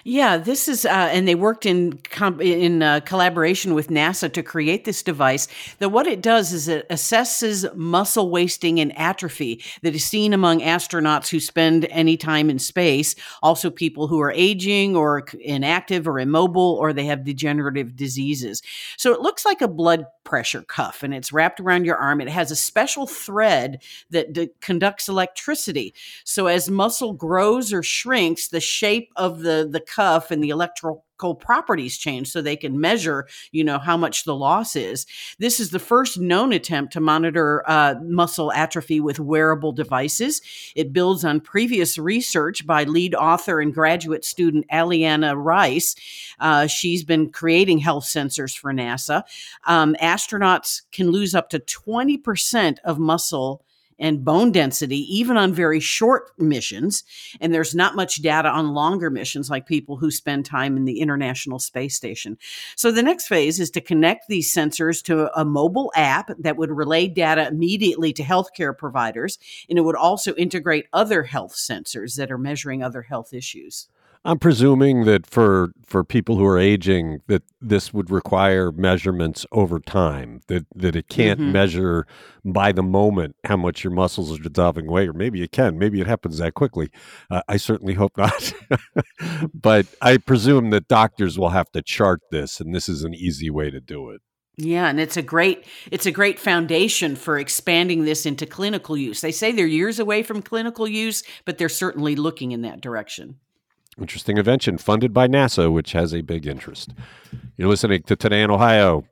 Yeah, 0.04 0.36
this 0.36 0.68
is, 0.68 0.84
uh, 0.84 0.88
and 0.88 1.26
they 1.26 1.34
worked 1.34 1.66
in 1.66 1.98
com- 1.98 2.40
in 2.40 2.82
uh, 2.82 3.00
collaboration 3.00 3.74
with 3.74 3.88
NASA 3.88 4.32
to 4.32 4.42
create 4.42 4.84
this 4.84 5.02
device. 5.02 5.48
That 5.78 5.90
what 5.90 6.06
it 6.06 6.22
does 6.22 6.52
is 6.52 6.68
it 6.68 6.88
assesses 6.88 7.74
muscle 7.74 8.30
wasting 8.30 8.78
and 8.80 8.96
atrophy 8.98 9.62
that 9.82 9.94
is 9.94 10.04
seen 10.04 10.32
among 10.32 10.60
astronauts 10.60 11.28
who 11.28 11.40
spend 11.40 11.86
any 11.86 12.16
time 12.16 12.50
in 12.50 12.58
space. 12.58 13.14
Also, 13.42 13.70
people 13.70 14.06
who 14.06 14.20
are 14.20 14.32
aging 14.32 14.96
or 14.96 15.24
inactive 15.40 16.06
or 16.06 16.18
immobile, 16.18 16.76
or 16.80 16.92
they 16.92 17.06
have 17.06 17.24
degenerative 17.24 17.96
diseases. 17.96 18.62
So 18.96 19.12
it 19.12 19.20
looks 19.20 19.44
like 19.44 19.60
a 19.60 19.68
blood 19.68 20.04
pressure 20.30 20.62
cuff, 20.62 21.02
and 21.02 21.12
it's 21.12 21.32
wrapped 21.32 21.58
around 21.58 21.84
your 21.84 21.96
arm. 21.96 22.20
It 22.20 22.28
has 22.28 22.52
a 22.52 22.56
special 22.56 23.08
thread 23.08 23.82
that 24.10 24.32
d- 24.32 24.50
conducts 24.60 25.08
electricity. 25.08 25.92
So 26.24 26.46
as 26.46 26.70
muscle 26.70 27.14
grows 27.14 27.72
or 27.72 27.82
shrinks, 27.82 28.46
the 28.46 28.60
shape 28.60 29.10
of 29.16 29.40
the 29.40 29.68
the 29.68 29.80
cuff 29.80 30.30
and 30.30 30.42
the 30.42 30.50
electrical 30.50 31.04
properties 31.34 31.98
change 31.98 32.30
so 32.30 32.40
they 32.40 32.56
can 32.56 32.80
measure 32.80 33.26
you 33.52 33.64
know 33.64 33.78
how 33.78 33.96
much 33.96 34.24
the 34.24 34.34
loss 34.34 34.76
is. 34.76 35.06
This 35.38 35.60
is 35.60 35.70
the 35.70 35.78
first 35.78 36.18
known 36.18 36.52
attempt 36.52 36.92
to 36.94 37.00
monitor 37.00 37.62
uh, 37.66 37.94
muscle 38.02 38.52
atrophy 38.52 39.00
with 39.00 39.20
wearable 39.20 39.72
devices. 39.72 40.40
It 40.74 40.92
builds 40.92 41.24
on 41.24 41.40
previous 41.40 41.98
research 41.98 42.66
by 42.66 42.84
lead 42.84 43.14
author 43.14 43.60
and 43.60 43.74
graduate 43.74 44.24
student 44.24 44.66
aliana 44.72 45.34
rice. 45.36 45.94
Uh, 46.38 46.66
she's 46.66 47.04
been 47.04 47.30
creating 47.30 47.78
health 47.78 48.04
sensors 48.04 48.56
for 48.56 48.72
nasa. 48.72 49.22
Um, 49.64 49.94
astronauts 50.00 50.82
can 50.92 51.10
lose 51.10 51.34
up 51.34 51.50
to 51.50 51.58
20% 51.58 52.78
of 52.84 52.98
muscle 52.98 53.62
and 54.00 54.24
bone 54.24 54.50
density, 54.50 54.98
even 55.14 55.36
on 55.36 55.52
very 55.52 55.78
short 55.78 56.32
missions. 56.38 57.04
And 57.40 57.54
there's 57.54 57.74
not 57.74 57.94
much 57.94 58.22
data 58.22 58.48
on 58.48 58.74
longer 58.74 59.10
missions, 59.10 59.50
like 59.50 59.66
people 59.66 59.98
who 59.98 60.10
spend 60.10 60.46
time 60.46 60.76
in 60.76 60.86
the 60.86 61.00
International 61.00 61.60
Space 61.60 61.94
Station. 61.94 62.38
So 62.74 62.90
the 62.90 63.02
next 63.02 63.28
phase 63.28 63.60
is 63.60 63.70
to 63.72 63.80
connect 63.80 64.26
these 64.26 64.52
sensors 64.52 65.02
to 65.04 65.30
a 65.38 65.44
mobile 65.44 65.92
app 65.94 66.30
that 66.38 66.56
would 66.56 66.70
relay 66.70 67.06
data 67.06 67.46
immediately 67.46 68.12
to 68.14 68.22
healthcare 68.22 68.76
providers. 68.76 69.38
And 69.68 69.78
it 69.78 69.82
would 69.82 69.96
also 69.96 70.34
integrate 70.34 70.86
other 70.92 71.22
health 71.22 71.54
sensors 71.54 72.16
that 72.16 72.32
are 72.32 72.38
measuring 72.38 72.82
other 72.82 73.02
health 73.02 73.34
issues. 73.34 73.88
I'm 74.22 74.38
presuming 74.38 75.04
that 75.04 75.26
for 75.26 75.70
for 75.86 76.04
people 76.04 76.36
who 76.36 76.44
are 76.44 76.58
aging, 76.58 77.20
that 77.26 77.42
this 77.60 77.92
would 77.94 78.10
require 78.10 78.70
measurements 78.70 79.46
over 79.50 79.80
time. 79.80 80.40
That 80.48 80.66
that 80.74 80.94
it 80.94 81.08
can't 81.08 81.40
Mhm. 81.40 81.52
measure 81.52 82.06
by 82.44 82.72
the 82.72 82.82
moment 82.82 83.36
how 83.44 83.56
much 83.56 83.82
your 83.82 83.92
muscles 83.92 84.38
are 84.38 84.42
dissolving 84.42 84.88
away, 84.88 85.08
or 85.08 85.14
maybe 85.14 85.42
it 85.42 85.52
can. 85.52 85.78
Maybe 85.78 86.00
it 86.02 86.06
happens 86.06 86.36
that 86.38 86.52
quickly. 86.54 86.90
Uh, 87.30 87.40
I 87.48 87.56
certainly 87.56 87.94
hope 87.94 88.12
not. 88.18 88.52
but 89.54 89.86
I 90.02 90.18
presume 90.18 90.68
that 90.70 90.86
doctors 90.86 91.38
will 91.38 91.50
have 91.50 91.70
to 91.72 91.80
chart 91.82 92.20
this, 92.30 92.60
and 92.60 92.74
this 92.74 92.88
is 92.90 93.04
an 93.04 93.14
easy 93.14 93.48
way 93.48 93.70
to 93.70 93.80
do 93.80 94.10
it. 94.10 94.20
Yeah, 94.58 94.88
and 94.90 95.00
it's 95.00 95.16
a 95.16 95.22
great 95.22 95.64
it's 95.90 96.04
a 96.04 96.12
great 96.12 96.38
foundation 96.38 97.16
for 97.16 97.38
expanding 97.38 98.04
this 98.04 98.26
into 98.26 98.44
clinical 98.44 98.98
use. 98.98 99.22
They 99.22 99.32
say 99.32 99.50
they're 99.50 99.66
years 99.66 99.98
away 99.98 100.22
from 100.22 100.42
clinical 100.42 100.86
use, 100.86 101.22
but 101.46 101.56
they're 101.56 101.70
certainly 101.70 102.16
looking 102.16 102.52
in 102.52 102.60
that 102.62 102.82
direction. 102.82 103.36
Interesting 104.00 104.38
invention 104.38 104.78
funded 104.78 105.12
by 105.12 105.28
NASA, 105.28 105.70
which 105.70 105.92
has 105.92 106.14
a 106.14 106.22
big 106.22 106.46
interest. 106.46 106.94
You're 107.58 107.68
listening 107.68 108.02
to 108.04 108.16
Today 108.16 108.42
in 108.42 108.50
Ohio. 108.50 109.04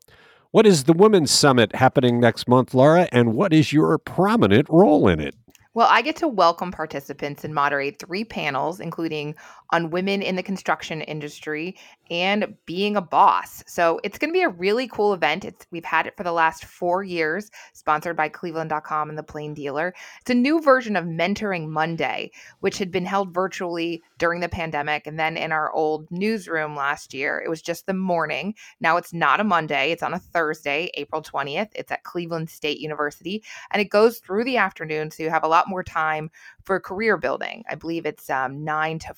What 0.50 0.66
is 0.66 0.84
the 0.84 0.94
Women's 0.94 1.30
Summit 1.30 1.74
happening 1.74 2.18
next 2.18 2.48
month, 2.48 2.72
Laura, 2.72 3.06
and 3.12 3.34
what 3.34 3.52
is 3.52 3.70
your 3.70 3.98
prominent 3.98 4.66
role 4.70 5.06
in 5.06 5.20
it? 5.20 5.34
Well, 5.74 5.88
I 5.90 6.00
get 6.00 6.16
to 6.16 6.26
welcome 6.26 6.72
participants 6.72 7.44
and 7.44 7.54
moderate 7.54 7.98
three 7.98 8.24
panels, 8.24 8.80
including 8.80 9.34
on 9.70 9.90
women 9.90 10.22
in 10.22 10.36
the 10.36 10.42
construction 10.42 11.02
industry 11.02 11.76
and 12.10 12.54
being 12.64 12.96
a 12.96 13.02
boss. 13.02 13.62
So 13.66 14.00
it's 14.02 14.18
going 14.18 14.30
to 14.30 14.38
be 14.38 14.42
a 14.42 14.48
really 14.48 14.88
cool 14.88 15.12
event. 15.12 15.44
It's 15.44 15.66
we've 15.70 15.84
had 15.84 16.06
it 16.06 16.16
for 16.16 16.22
the 16.22 16.32
last 16.32 16.64
four 16.64 17.02
years, 17.02 17.50
sponsored 17.74 18.16
by 18.16 18.28
Cleveland.com 18.28 19.08
and 19.08 19.18
the 19.18 19.22
Plain 19.22 19.54
Dealer. 19.54 19.94
It's 20.20 20.30
a 20.30 20.34
new 20.34 20.60
version 20.60 20.96
of 20.96 21.04
Mentoring 21.04 21.68
Monday, 21.68 22.30
which 22.60 22.78
had 22.78 22.90
been 22.90 23.04
held 23.04 23.34
virtually 23.34 24.02
during 24.16 24.40
the 24.40 24.48
pandemic, 24.48 25.06
and 25.06 25.18
then 25.18 25.36
in 25.36 25.52
our 25.52 25.70
old 25.72 26.10
newsroom 26.10 26.74
last 26.74 27.14
year, 27.14 27.40
it 27.44 27.48
was 27.48 27.62
just 27.62 27.86
the 27.86 27.94
morning. 27.94 28.54
Now 28.80 28.96
it's 28.96 29.12
not 29.12 29.40
a 29.40 29.44
Monday; 29.44 29.92
it's 29.92 30.02
on 30.02 30.14
a 30.14 30.18
Thursday, 30.18 30.90
April 30.94 31.22
twentieth. 31.22 31.68
It's 31.74 31.92
at 31.92 32.04
Cleveland 32.04 32.50
State 32.50 32.80
University, 32.80 33.44
and 33.70 33.82
it 33.82 33.90
goes 33.90 34.18
through 34.18 34.44
the 34.44 34.56
afternoon, 34.56 35.10
so 35.10 35.22
you 35.22 35.30
have 35.30 35.44
a 35.44 35.48
lot 35.48 35.68
more 35.68 35.84
time 35.84 36.30
for 36.64 36.80
career 36.80 37.16
building. 37.16 37.64
I 37.68 37.74
believe 37.74 38.06
it's 38.06 38.28
um, 38.30 38.64
nine 38.64 38.98
to 39.00 39.14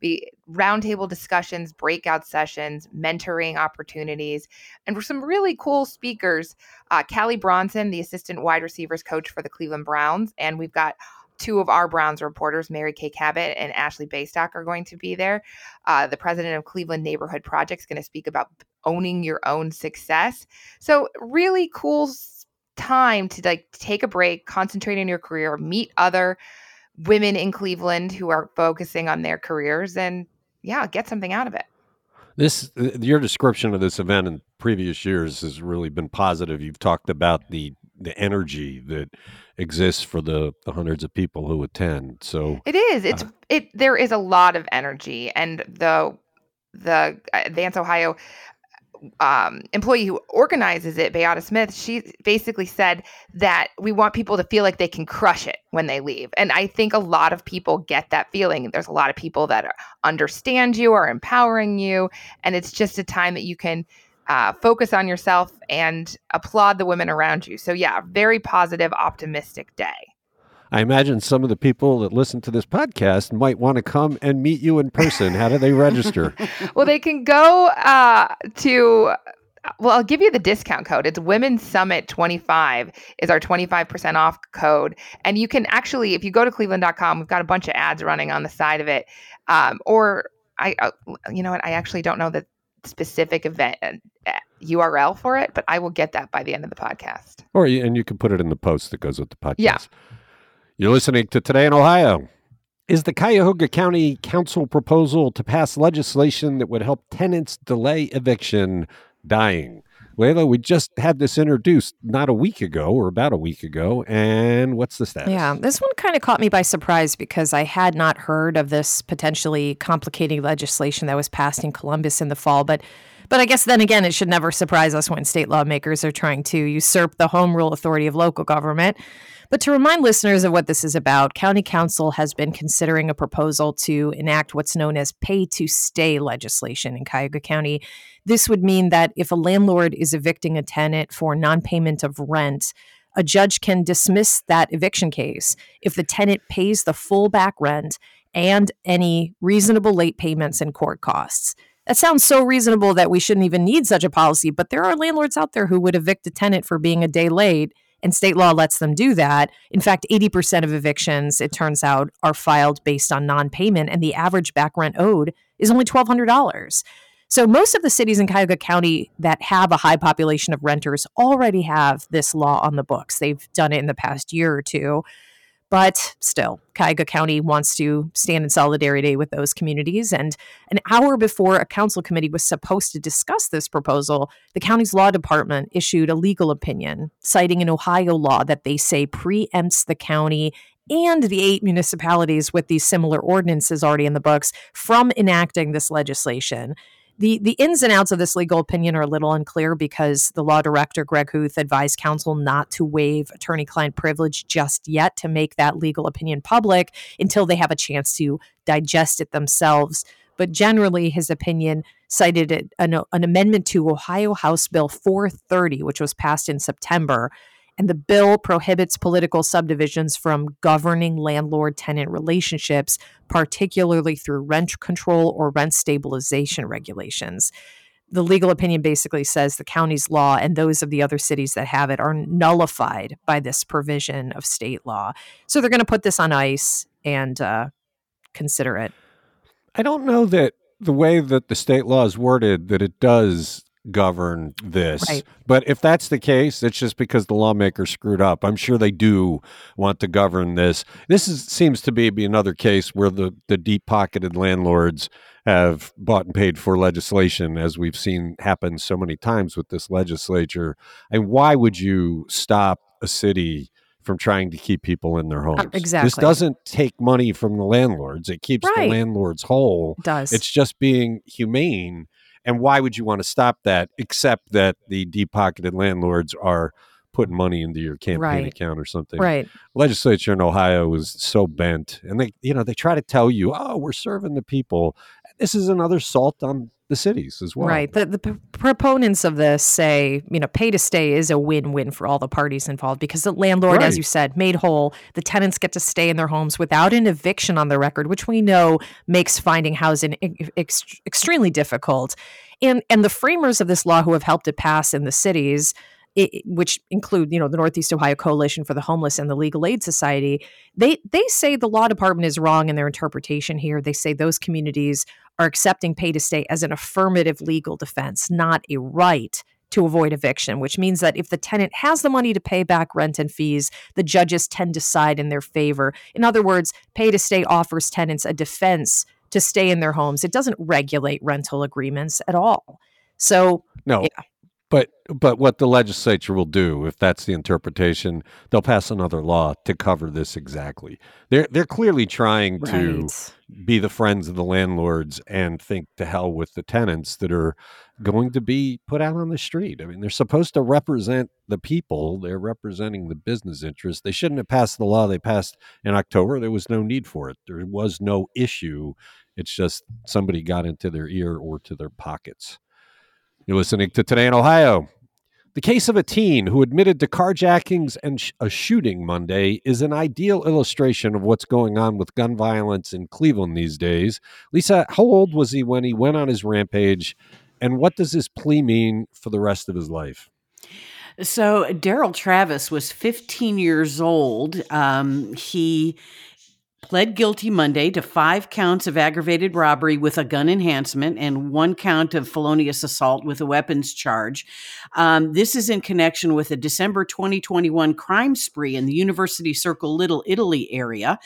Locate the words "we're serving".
283.76-284.34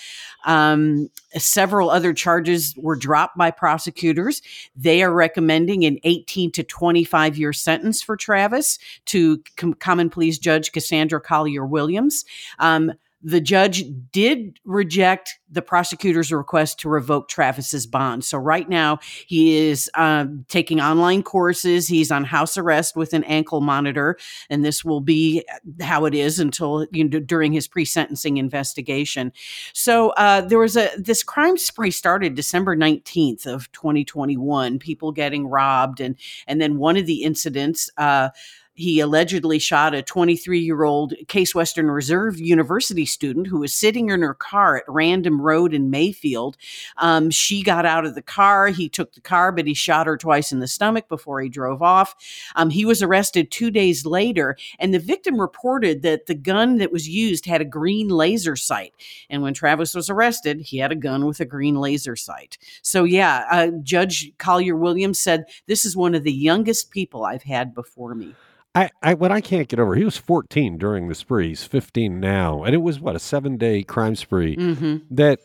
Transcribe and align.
Um, 0.44 1.08
several 1.36 1.88
other 1.88 2.12
charges 2.12 2.74
were 2.76 2.96
dropped 2.96 3.38
by 3.38 3.52
prosecutors. 3.52 4.42
They 4.74 5.02
are 5.04 5.12
recommending 5.12 5.84
an 5.84 5.98
18 6.02 6.50
to 6.52 6.64
25 6.64 7.38
year 7.38 7.52
sentence 7.52 8.02
for 8.02 8.16
Travis 8.16 8.78
to 9.06 9.42
com- 9.56 9.74
Common 9.74 10.10
Pleas 10.10 10.38
Judge 10.38 10.72
Cassandra 10.72 11.20
Collier 11.20 11.64
Williams. 11.64 12.24
Um, 12.58 12.92
the 13.24 13.40
judge 13.40 13.84
did 14.12 14.60
reject 14.66 15.38
the 15.50 15.62
prosecutor's 15.62 16.30
request 16.30 16.78
to 16.80 16.90
revoke 16.90 17.28
Travis's 17.28 17.86
bond. 17.86 18.22
So 18.24 18.36
right 18.36 18.68
now 18.68 18.98
he 19.26 19.56
is 19.56 19.90
um, 19.94 20.44
taking 20.48 20.80
online 20.80 21.22
courses. 21.22 21.88
He's 21.88 22.10
on 22.10 22.24
house 22.24 22.58
arrest 22.58 22.96
with 22.96 23.14
an 23.14 23.24
ankle 23.24 23.62
monitor, 23.62 24.18
and 24.50 24.62
this 24.62 24.84
will 24.84 25.00
be 25.00 25.42
how 25.80 26.04
it 26.04 26.14
is 26.14 26.38
until 26.38 26.86
you 26.92 27.08
know, 27.08 27.18
during 27.18 27.52
his 27.52 27.66
pre-sentencing 27.66 28.36
investigation. 28.36 29.32
So 29.72 30.10
uh, 30.10 30.42
there 30.42 30.58
was 30.58 30.76
a 30.76 30.90
this 30.98 31.22
crime 31.22 31.56
spree 31.56 31.90
started 31.90 32.34
December 32.34 32.76
nineteenth 32.76 33.46
of 33.46 33.72
2021. 33.72 34.78
People 34.78 35.12
getting 35.12 35.46
robbed, 35.46 36.00
and 36.00 36.16
and 36.46 36.60
then 36.60 36.76
one 36.76 36.98
of 36.98 37.06
the 37.06 37.22
incidents. 37.22 37.88
Uh, 37.96 38.28
he 38.74 39.00
allegedly 39.00 39.58
shot 39.58 39.94
a 39.94 40.02
23 40.02 40.58
year 40.58 40.82
old 40.82 41.14
Case 41.28 41.54
Western 41.54 41.90
Reserve 41.90 42.40
University 42.40 43.06
student 43.06 43.46
who 43.46 43.60
was 43.60 43.74
sitting 43.74 44.10
in 44.10 44.22
her 44.22 44.34
car 44.34 44.76
at 44.76 44.84
Random 44.88 45.40
Road 45.40 45.72
in 45.72 45.90
Mayfield. 45.90 46.56
Um, 46.96 47.30
she 47.30 47.62
got 47.62 47.86
out 47.86 48.04
of 48.04 48.14
the 48.14 48.22
car. 48.22 48.68
He 48.68 48.88
took 48.88 49.14
the 49.14 49.20
car, 49.20 49.52
but 49.52 49.66
he 49.66 49.74
shot 49.74 50.06
her 50.06 50.16
twice 50.16 50.52
in 50.52 50.58
the 50.58 50.68
stomach 50.68 51.08
before 51.08 51.40
he 51.40 51.48
drove 51.48 51.82
off. 51.82 52.14
Um, 52.56 52.70
he 52.70 52.84
was 52.84 53.02
arrested 53.02 53.50
two 53.50 53.70
days 53.70 54.04
later, 54.04 54.56
and 54.78 54.92
the 54.92 54.98
victim 54.98 55.40
reported 55.40 56.02
that 56.02 56.26
the 56.26 56.34
gun 56.34 56.78
that 56.78 56.92
was 56.92 57.08
used 57.08 57.46
had 57.46 57.60
a 57.60 57.64
green 57.64 58.08
laser 58.08 58.56
sight. 58.56 58.92
And 59.30 59.42
when 59.42 59.54
Travis 59.54 59.94
was 59.94 60.10
arrested, 60.10 60.60
he 60.60 60.78
had 60.78 60.92
a 60.92 60.96
gun 60.96 61.26
with 61.26 61.40
a 61.40 61.44
green 61.44 61.76
laser 61.76 62.16
sight. 62.16 62.58
So, 62.82 63.04
yeah, 63.04 63.46
uh, 63.50 63.68
Judge 63.82 64.32
Collier 64.38 64.76
Williams 64.76 65.20
said, 65.20 65.44
This 65.66 65.84
is 65.84 65.96
one 65.96 66.14
of 66.14 66.24
the 66.24 66.32
youngest 66.32 66.90
people 66.90 67.24
I've 67.24 67.42
had 67.44 67.74
before 67.74 68.14
me. 68.14 68.34
I, 68.74 68.90
I 69.02 69.14
what 69.14 69.30
I 69.32 69.40
can't 69.40 69.68
get 69.68 69.78
over, 69.78 69.94
he 69.94 70.04
was 70.04 70.16
14 70.16 70.78
during 70.78 71.08
the 71.08 71.14
spree. 71.14 71.48
He's 71.48 71.64
15 71.64 72.18
now. 72.18 72.64
And 72.64 72.74
it 72.74 72.78
was 72.82 73.00
what, 73.00 73.14
a 73.16 73.20
seven 73.20 73.56
day 73.56 73.82
crime 73.82 74.16
spree 74.16 74.56
Mm-hmm. 74.56 75.14
that 75.14 75.40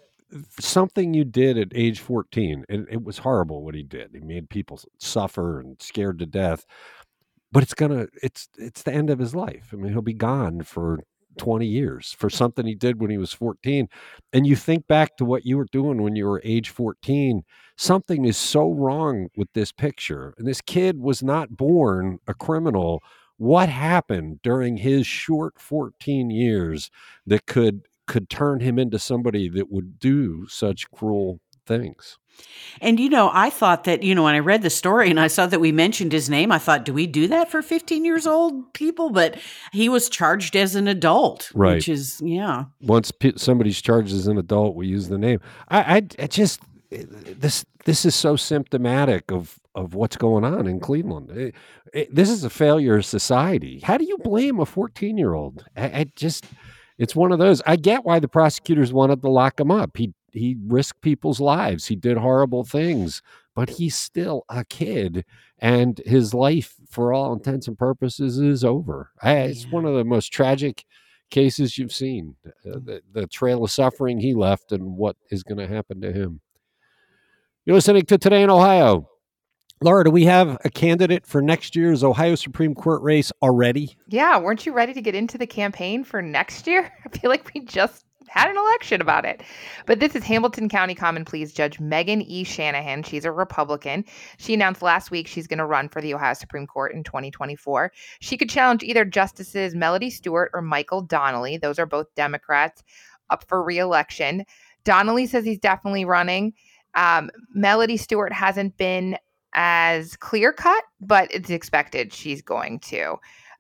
something 0.59 1.13
you 1.13 1.23
did 1.25 1.57
at 1.57 1.69
age 1.73 1.99
14, 1.99 2.65
and 2.69 2.87
it 2.89 3.03
was 3.03 3.19
horrible 3.19 3.63
what 3.63 3.75
he 3.75 3.83
did. 3.83 4.11
He 4.13 4.19
made 4.19 4.49
people 4.49 4.79
suffer 4.99 5.59
and 5.59 5.81
scared 5.81 6.19
to 6.19 6.25
death. 6.25 6.65
But 7.51 7.63
it's 7.63 7.73
gonna 7.73 8.07
it's 8.21 8.47
it's 8.57 8.83
the 8.83 8.93
end 8.93 9.09
of 9.09 9.17
his 9.19 9.33
life. 9.33 9.69
I 9.73 9.75
mean, 9.77 9.91
he'll 9.91 10.01
be 10.03 10.13
gone 10.13 10.61
for 10.61 10.99
20 11.37 11.65
years 11.65 12.13
for 12.17 12.29
something 12.29 12.65
he 12.65 12.75
did 12.75 12.99
when 12.99 13.09
he 13.09 13.17
was 13.17 13.33
14. 13.33 13.87
And 14.33 14.45
you 14.45 14.55
think 14.55 14.87
back 14.87 15.17
to 15.17 15.25
what 15.25 15.45
you 15.45 15.57
were 15.57 15.67
doing 15.71 16.01
when 16.01 16.15
you 16.15 16.25
were 16.27 16.41
age 16.43 16.69
14, 16.69 17.43
something 17.77 18.25
is 18.25 18.37
so 18.37 18.71
wrong 18.71 19.29
with 19.35 19.47
this 19.53 19.71
picture. 19.71 20.33
And 20.37 20.47
this 20.47 20.61
kid 20.61 20.99
was 20.99 21.23
not 21.23 21.55
born 21.57 22.19
a 22.27 22.33
criminal. 22.33 23.01
What 23.39 23.69
happened 23.69 24.41
during 24.43 24.78
his 24.78 25.08
short 25.08 25.60
14 25.60 26.30
years 26.30 26.91
that 27.25 27.45
could 27.45 27.88
could 28.06 28.30
turn 28.30 28.60
him 28.60 28.78
into 28.78 28.99
somebody 28.99 29.47
that 29.49 29.71
would 29.71 29.97
do 29.99 30.45
such 30.47 30.91
cruel 30.91 31.39
things? 31.65 32.17
And 32.82 32.99
you 32.99 33.10
know, 33.10 33.30
I 33.34 33.49
thought 33.49 33.86
that, 33.86 34.04
you 34.04 34.13
know, 34.13 34.23
when 34.23 34.36
I 34.36 34.39
read 34.39 34.62
the 34.62 34.69
story 34.69 35.10
and 35.10 35.19
I 35.19 35.28
saw 35.28 35.45
that 35.45 35.60
we 35.62 35.71
mentioned 35.71 36.12
his 36.12 36.30
name, 36.30 36.52
I 36.52 36.58
thought, 36.58 36.84
do 36.86 36.93
we 36.93 37.06
do 37.08 37.28
that 37.28 37.49
for 37.49 37.62
15 37.62 38.04
years 38.04 38.28
old 38.28 38.73
people? 38.73 39.10
But 39.10 39.38
he 39.71 39.88
was 39.89 40.10
charged 40.10 40.56
as 40.58 40.75
an 40.75 40.88
adult, 40.88 41.49
Right. 41.54 41.75
which 41.75 41.88
is, 41.89 42.21
yeah. 42.23 42.65
once 42.82 43.12
pe- 43.12 43.34
somebody's 43.38 43.82
charged 43.82 44.13
as 44.13 44.28
an 44.28 44.38
adult, 44.38 44.75
we 44.75 44.88
use 44.88 45.08
the 45.10 45.17
name. 45.17 45.39
I, 45.69 45.80
I, 45.97 46.02
I 46.17 46.28
just 46.28 46.60
this 46.91 47.63
this 47.86 48.04
is 48.06 48.15
so 48.15 48.36
symptomatic 48.36 49.32
of 49.32 49.59
of 49.75 49.93
what's 49.93 50.17
going 50.17 50.43
on 50.43 50.67
in 50.67 50.79
Cleveland. 50.79 51.29
It- 51.32 51.55
it- 51.93 52.13
this 52.15 52.29
is 52.29 52.43
a 52.43 52.49
failure 52.49 52.97
of 52.97 53.05
society. 53.05 53.79
How 53.84 53.97
do 53.97 54.05
you 54.05 54.17
blame 54.17 54.60
a 54.60 54.65
fourteen 54.65 55.17
year 55.17 55.34
old? 55.34 55.65
I, 55.77 55.86
I 55.86 56.05
just 56.15 56.45
it's 56.97 57.15
one 57.15 57.32
of 57.32 57.39
those. 57.39 57.62
I 57.65 57.75
get 57.77 58.03
why 58.03 58.19
the 58.19 58.27
prosecutors 58.27 58.91
wanted 58.91 59.21
to 59.21 59.29
lock 59.29 59.60
him 59.60 59.71
up. 59.71 59.97
He 59.97 60.13
he 60.32 60.58
risked 60.67 61.01
people's 61.01 61.39
lives. 61.39 61.88
He 61.88 61.95
did 61.95 62.17
horrible 62.17 62.63
things. 62.63 63.21
but 63.55 63.71
he's 63.71 63.95
still 63.95 64.45
a 64.47 64.63
kid, 64.63 65.25
and 65.58 65.99
his 66.05 66.34
life, 66.34 66.75
for 66.89 67.12
all 67.12 67.34
intents 67.34 67.67
and 67.67 67.77
purposes, 67.77 68.38
is 68.39 68.63
over. 68.63 69.10
I, 69.21 69.34
it's 69.39 69.65
one 69.69 69.84
of 69.86 69.95
the 69.95 70.05
most 70.05 70.32
tragic 70.32 70.86
cases 71.29 71.77
you've 71.77 71.91
seen. 71.91 72.36
Uh, 72.45 72.77
mm. 72.77 72.86
the, 72.86 73.01
the 73.12 73.27
trail 73.27 73.63
of 73.65 73.71
suffering 73.71 74.19
he 74.19 74.34
left, 74.34 74.71
and 74.71 74.95
what 74.95 75.17
is 75.29 75.43
going 75.43 75.58
to 75.58 75.67
happen 75.67 75.99
to 76.01 76.13
him. 76.13 76.39
You're 77.65 77.75
listening 77.75 78.05
to 78.05 78.17
Today 78.17 78.43
in 78.43 78.49
Ohio. 78.49 79.09
Laura, 79.81 80.03
do 80.03 80.11
we 80.11 80.25
have 80.25 80.57
a 80.65 80.69
candidate 80.69 81.25
for 81.25 81.41
next 81.41 81.73
year's 81.73 82.03
Ohio 82.03 82.35
Supreme 82.35 82.75
Court 82.75 83.01
race 83.01 83.31
already? 83.41 83.95
Yeah, 84.09 84.37
weren't 84.37 84.65
you 84.65 84.73
ready 84.73 84.93
to 84.93 85.01
get 85.01 85.15
into 85.15 85.37
the 85.37 85.47
campaign 85.47 86.03
for 86.03 86.21
next 86.21 86.67
year? 86.67 86.91
I 87.05 87.17
feel 87.17 87.29
like 87.29 87.49
we 87.53 87.61
just 87.61 88.03
had 88.27 88.49
an 88.49 88.57
election 88.57 88.99
about 88.99 89.23
it. 89.23 89.41
But 89.85 90.01
this 90.01 90.17
is 90.17 90.23
Hamilton 90.25 90.67
County 90.67 90.95
Common 90.95 91.23
Pleas 91.23 91.53
Judge 91.53 91.79
Megan 91.79 92.21
E. 92.23 92.43
Shanahan. 92.43 93.03
She's 93.03 93.23
a 93.23 93.31
Republican. 93.31 94.03
She 94.37 94.53
announced 94.53 94.81
last 94.81 95.11
week 95.11 95.27
she's 95.27 95.47
going 95.47 95.59
to 95.59 95.65
run 95.65 95.87
for 95.87 96.01
the 96.01 96.13
Ohio 96.13 96.33
Supreme 96.33 96.67
Court 96.67 96.93
in 96.93 97.05
2024. 97.05 97.93
She 98.19 98.35
could 98.35 98.49
challenge 98.49 98.83
either 98.83 99.05
Justices 99.05 99.75
Melody 99.75 100.09
Stewart 100.09 100.51
or 100.53 100.61
Michael 100.61 101.01
Donnelly. 101.01 101.55
Those 101.55 101.79
are 101.79 101.85
both 101.85 102.13
Democrats 102.15 102.83
up 103.29 103.45
for 103.47 103.63
reelection. 103.63 104.43
Donnelly 104.83 105.25
says 105.25 105.45
he's 105.45 105.59
definitely 105.59 106.03
running. 106.03 106.51
Um, 106.95 107.29
Melody 107.53 107.95
Stewart 107.95 108.33
hasn't 108.33 108.75
been 108.75 109.17
as 109.53 110.15
clear 110.15 110.53
cut, 110.53 110.83
but 111.01 111.33
it's 111.33 111.49
expected 111.49 112.13
she's 112.13 112.41
going 112.41 112.79
to. 112.79 113.15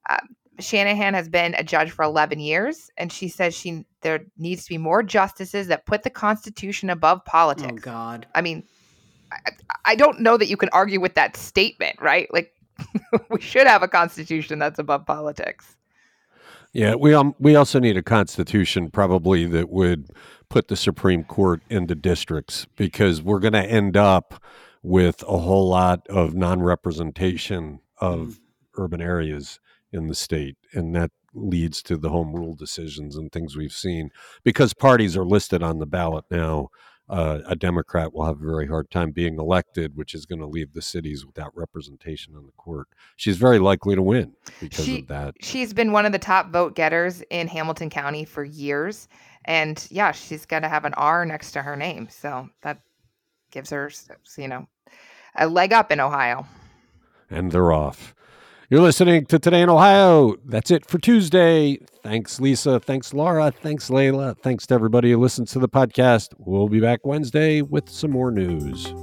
Um, 0.09 0.35
Shanahan 0.59 1.13
has 1.13 1.29
been 1.29 1.55
a 1.55 1.63
judge 1.63 1.91
for 1.91 2.03
11 2.03 2.39
years, 2.39 2.89
and 2.97 3.11
she 3.11 3.27
says 3.29 3.55
she 3.55 3.85
there 4.01 4.21
needs 4.37 4.63
to 4.63 4.69
be 4.69 4.77
more 4.77 5.01
justices 5.03 5.67
that 5.67 5.85
put 5.85 6.03
the 6.03 6.09
Constitution 6.09 6.89
above 6.89 7.21
Oh 7.21 7.29
politics. 7.29 7.81
God. 7.81 8.27
I 8.35 8.41
mean, 8.41 8.63
I, 9.31 9.51
I 9.85 9.95
don't 9.95 10.19
know 10.19 10.37
that 10.37 10.47
you 10.47 10.57
can 10.57 10.69
argue 10.69 10.99
with 10.99 11.15
that 11.15 11.37
statement, 11.37 12.01
right? 12.01 12.27
Like, 12.33 12.53
we 13.29 13.41
should 13.41 13.67
have 13.67 13.83
a 13.83 13.87
Constitution 13.87 14.59
that's 14.59 14.79
above 14.79 15.05
politics. 15.05 15.75
Yeah, 16.73 16.95
we 16.95 17.13
um, 17.15 17.33
we 17.39 17.55
also 17.55 17.79
need 17.79 17.97
a 17.97 18.03
constitution 18.03 18.91
probably 18.91 19.45
that 19.47 19.69
would 19.69 20.11
put 20.49 20.67
the 20.67 20.75
Supreme 20.75 21.23
Court 21.23 21.61
into 21.69 21.95
districts 21.95 22.67
because 22.75 23.23
we're 23.23 23.39
going 23.39 23.53
to 23.53 23.65
end 23.65 23.97
up 23.97 24.41
with 24.81 25.23
a 25.23 25.37
whole 25.37 25.69
lot 25.69 26.07
of 26.07 26.33
non-representation 26.33 27.79
of 27.97 28.39
urban 28.77 29.01
areas 29.01 29.59
in 29.91 30.07
the 30.07 30.15
state, 30.15 30.57
and 30.73 30.95
that 30.95 31.11
leads 31.33 31.83
to 31.83 31.97
the 31.97 32.09
home 32.09 32.33
rule 32.33 32.55
decisions 32.55 33.15
and 33.15 33.31
things 33.31 33.55
we've 33.55 33.71
seen 33.73 34.09
because 34.43 34.73
parties 34.73 35.15
are 35.15 35.25
listed 35.25 35.61
on 35.61 35.79
the 35.79 35.85
ballot 35.85 36.25
now. 36.31 36.69
Uh, 37.07 37.39
a 37.47 37.55
Democrat 37.55 38.13
will 38.13 38.23
have 38.23 38.39
a 38.39 38.45
very 38.45 38.67
hard 38.67 38.87
time 38.91 39.09
being 39.09 39.39
elected, 39.39 39.95
which 39.95 40.13
is 40.13 40.27
going 40.27 40.39
to 40.39 40.45
leave 40.45 40.71
the 40.73 40.81
cities 40.81 41.25
without 41.25 41.51
representation 41.55 42.35
on 42.35 42.45
the 42.45 42.51
court. 42.51 42.87
She's 43.15 43.37
very 43.37 43.57
likely 43.57 43.95
to 43.95 44.01
win 44.03 44.33
because 44.59 44.85
She- 44.85 44.99
of 44.99 45.07
that. 45.07 45.33
She's 45.41 45.73
been 45.73 45.91
one 45.91 46.05
of 46.05 46.11
the 46.11 46.19
top 46.19 46.51
vote 46.51 46.75
getters 46.75 47.23
in 47.31 47.47
Hamilton 47.47 47.89
County 47.89 48.25
for 48.25 48.43
years. 48.43 49.07
And 49.45 49.83
yeah, 49.89 50.11
she's 50.11 50.45
going 50.45 50.61
to 50.61 50.69
have 50.69 50.85
an 50.85 50.93
R 50.93 51.25
next 51.25 51.53
to 51.53 51.63
her 51.63 51.75
name. 51.75 52.09
So 52.11 52.47
that 52.61 52.81
gives 53.51 53.69
her, 53.69 53.91
you 54.37 54.47
know, 54.47 54.67
a 55.35 55.47
leg 55.47 55.73
up 55.73 55.91
in 55.91 55.99
Ohio. 55.99 56.45
and 57.29 57.51
they're 57.51 57.71
off. 57.71 58.13
You're 58.69 58.81
listening 58.81 59.25
to 59.27 59.39
Today 59.39 59.61
in 59.63 59.69
Ohio. 59.69 60.35
That's 60.45 60.69
it 60.69 60.85
for 60.85 60.99
Tuesday. 60.99 61.79
Thanks, 62.03 62.39
Lisa. 62.39 62.79
Thanks, 62.79 63.15
Laura. 63.15 63.51
Thanks, 63.51 63.89
Leila. 63.89 64.35
Thanks 64.35 64.67
to 64.67 64.75
everybody 64.75 65.11
who 65.11 65.17
listens 65.17 65.51
to 65.53 65.59
the 65.59 65.69
podcast. 65.69 66.29
We'll 66.37 66.69
be 66.69 66.79
back 66.79 67.03
Wednesday 67.03 67.63
with 67.63 67.89
some 67.89 68.11
more 68.11 68.29
news. 68.29 68.93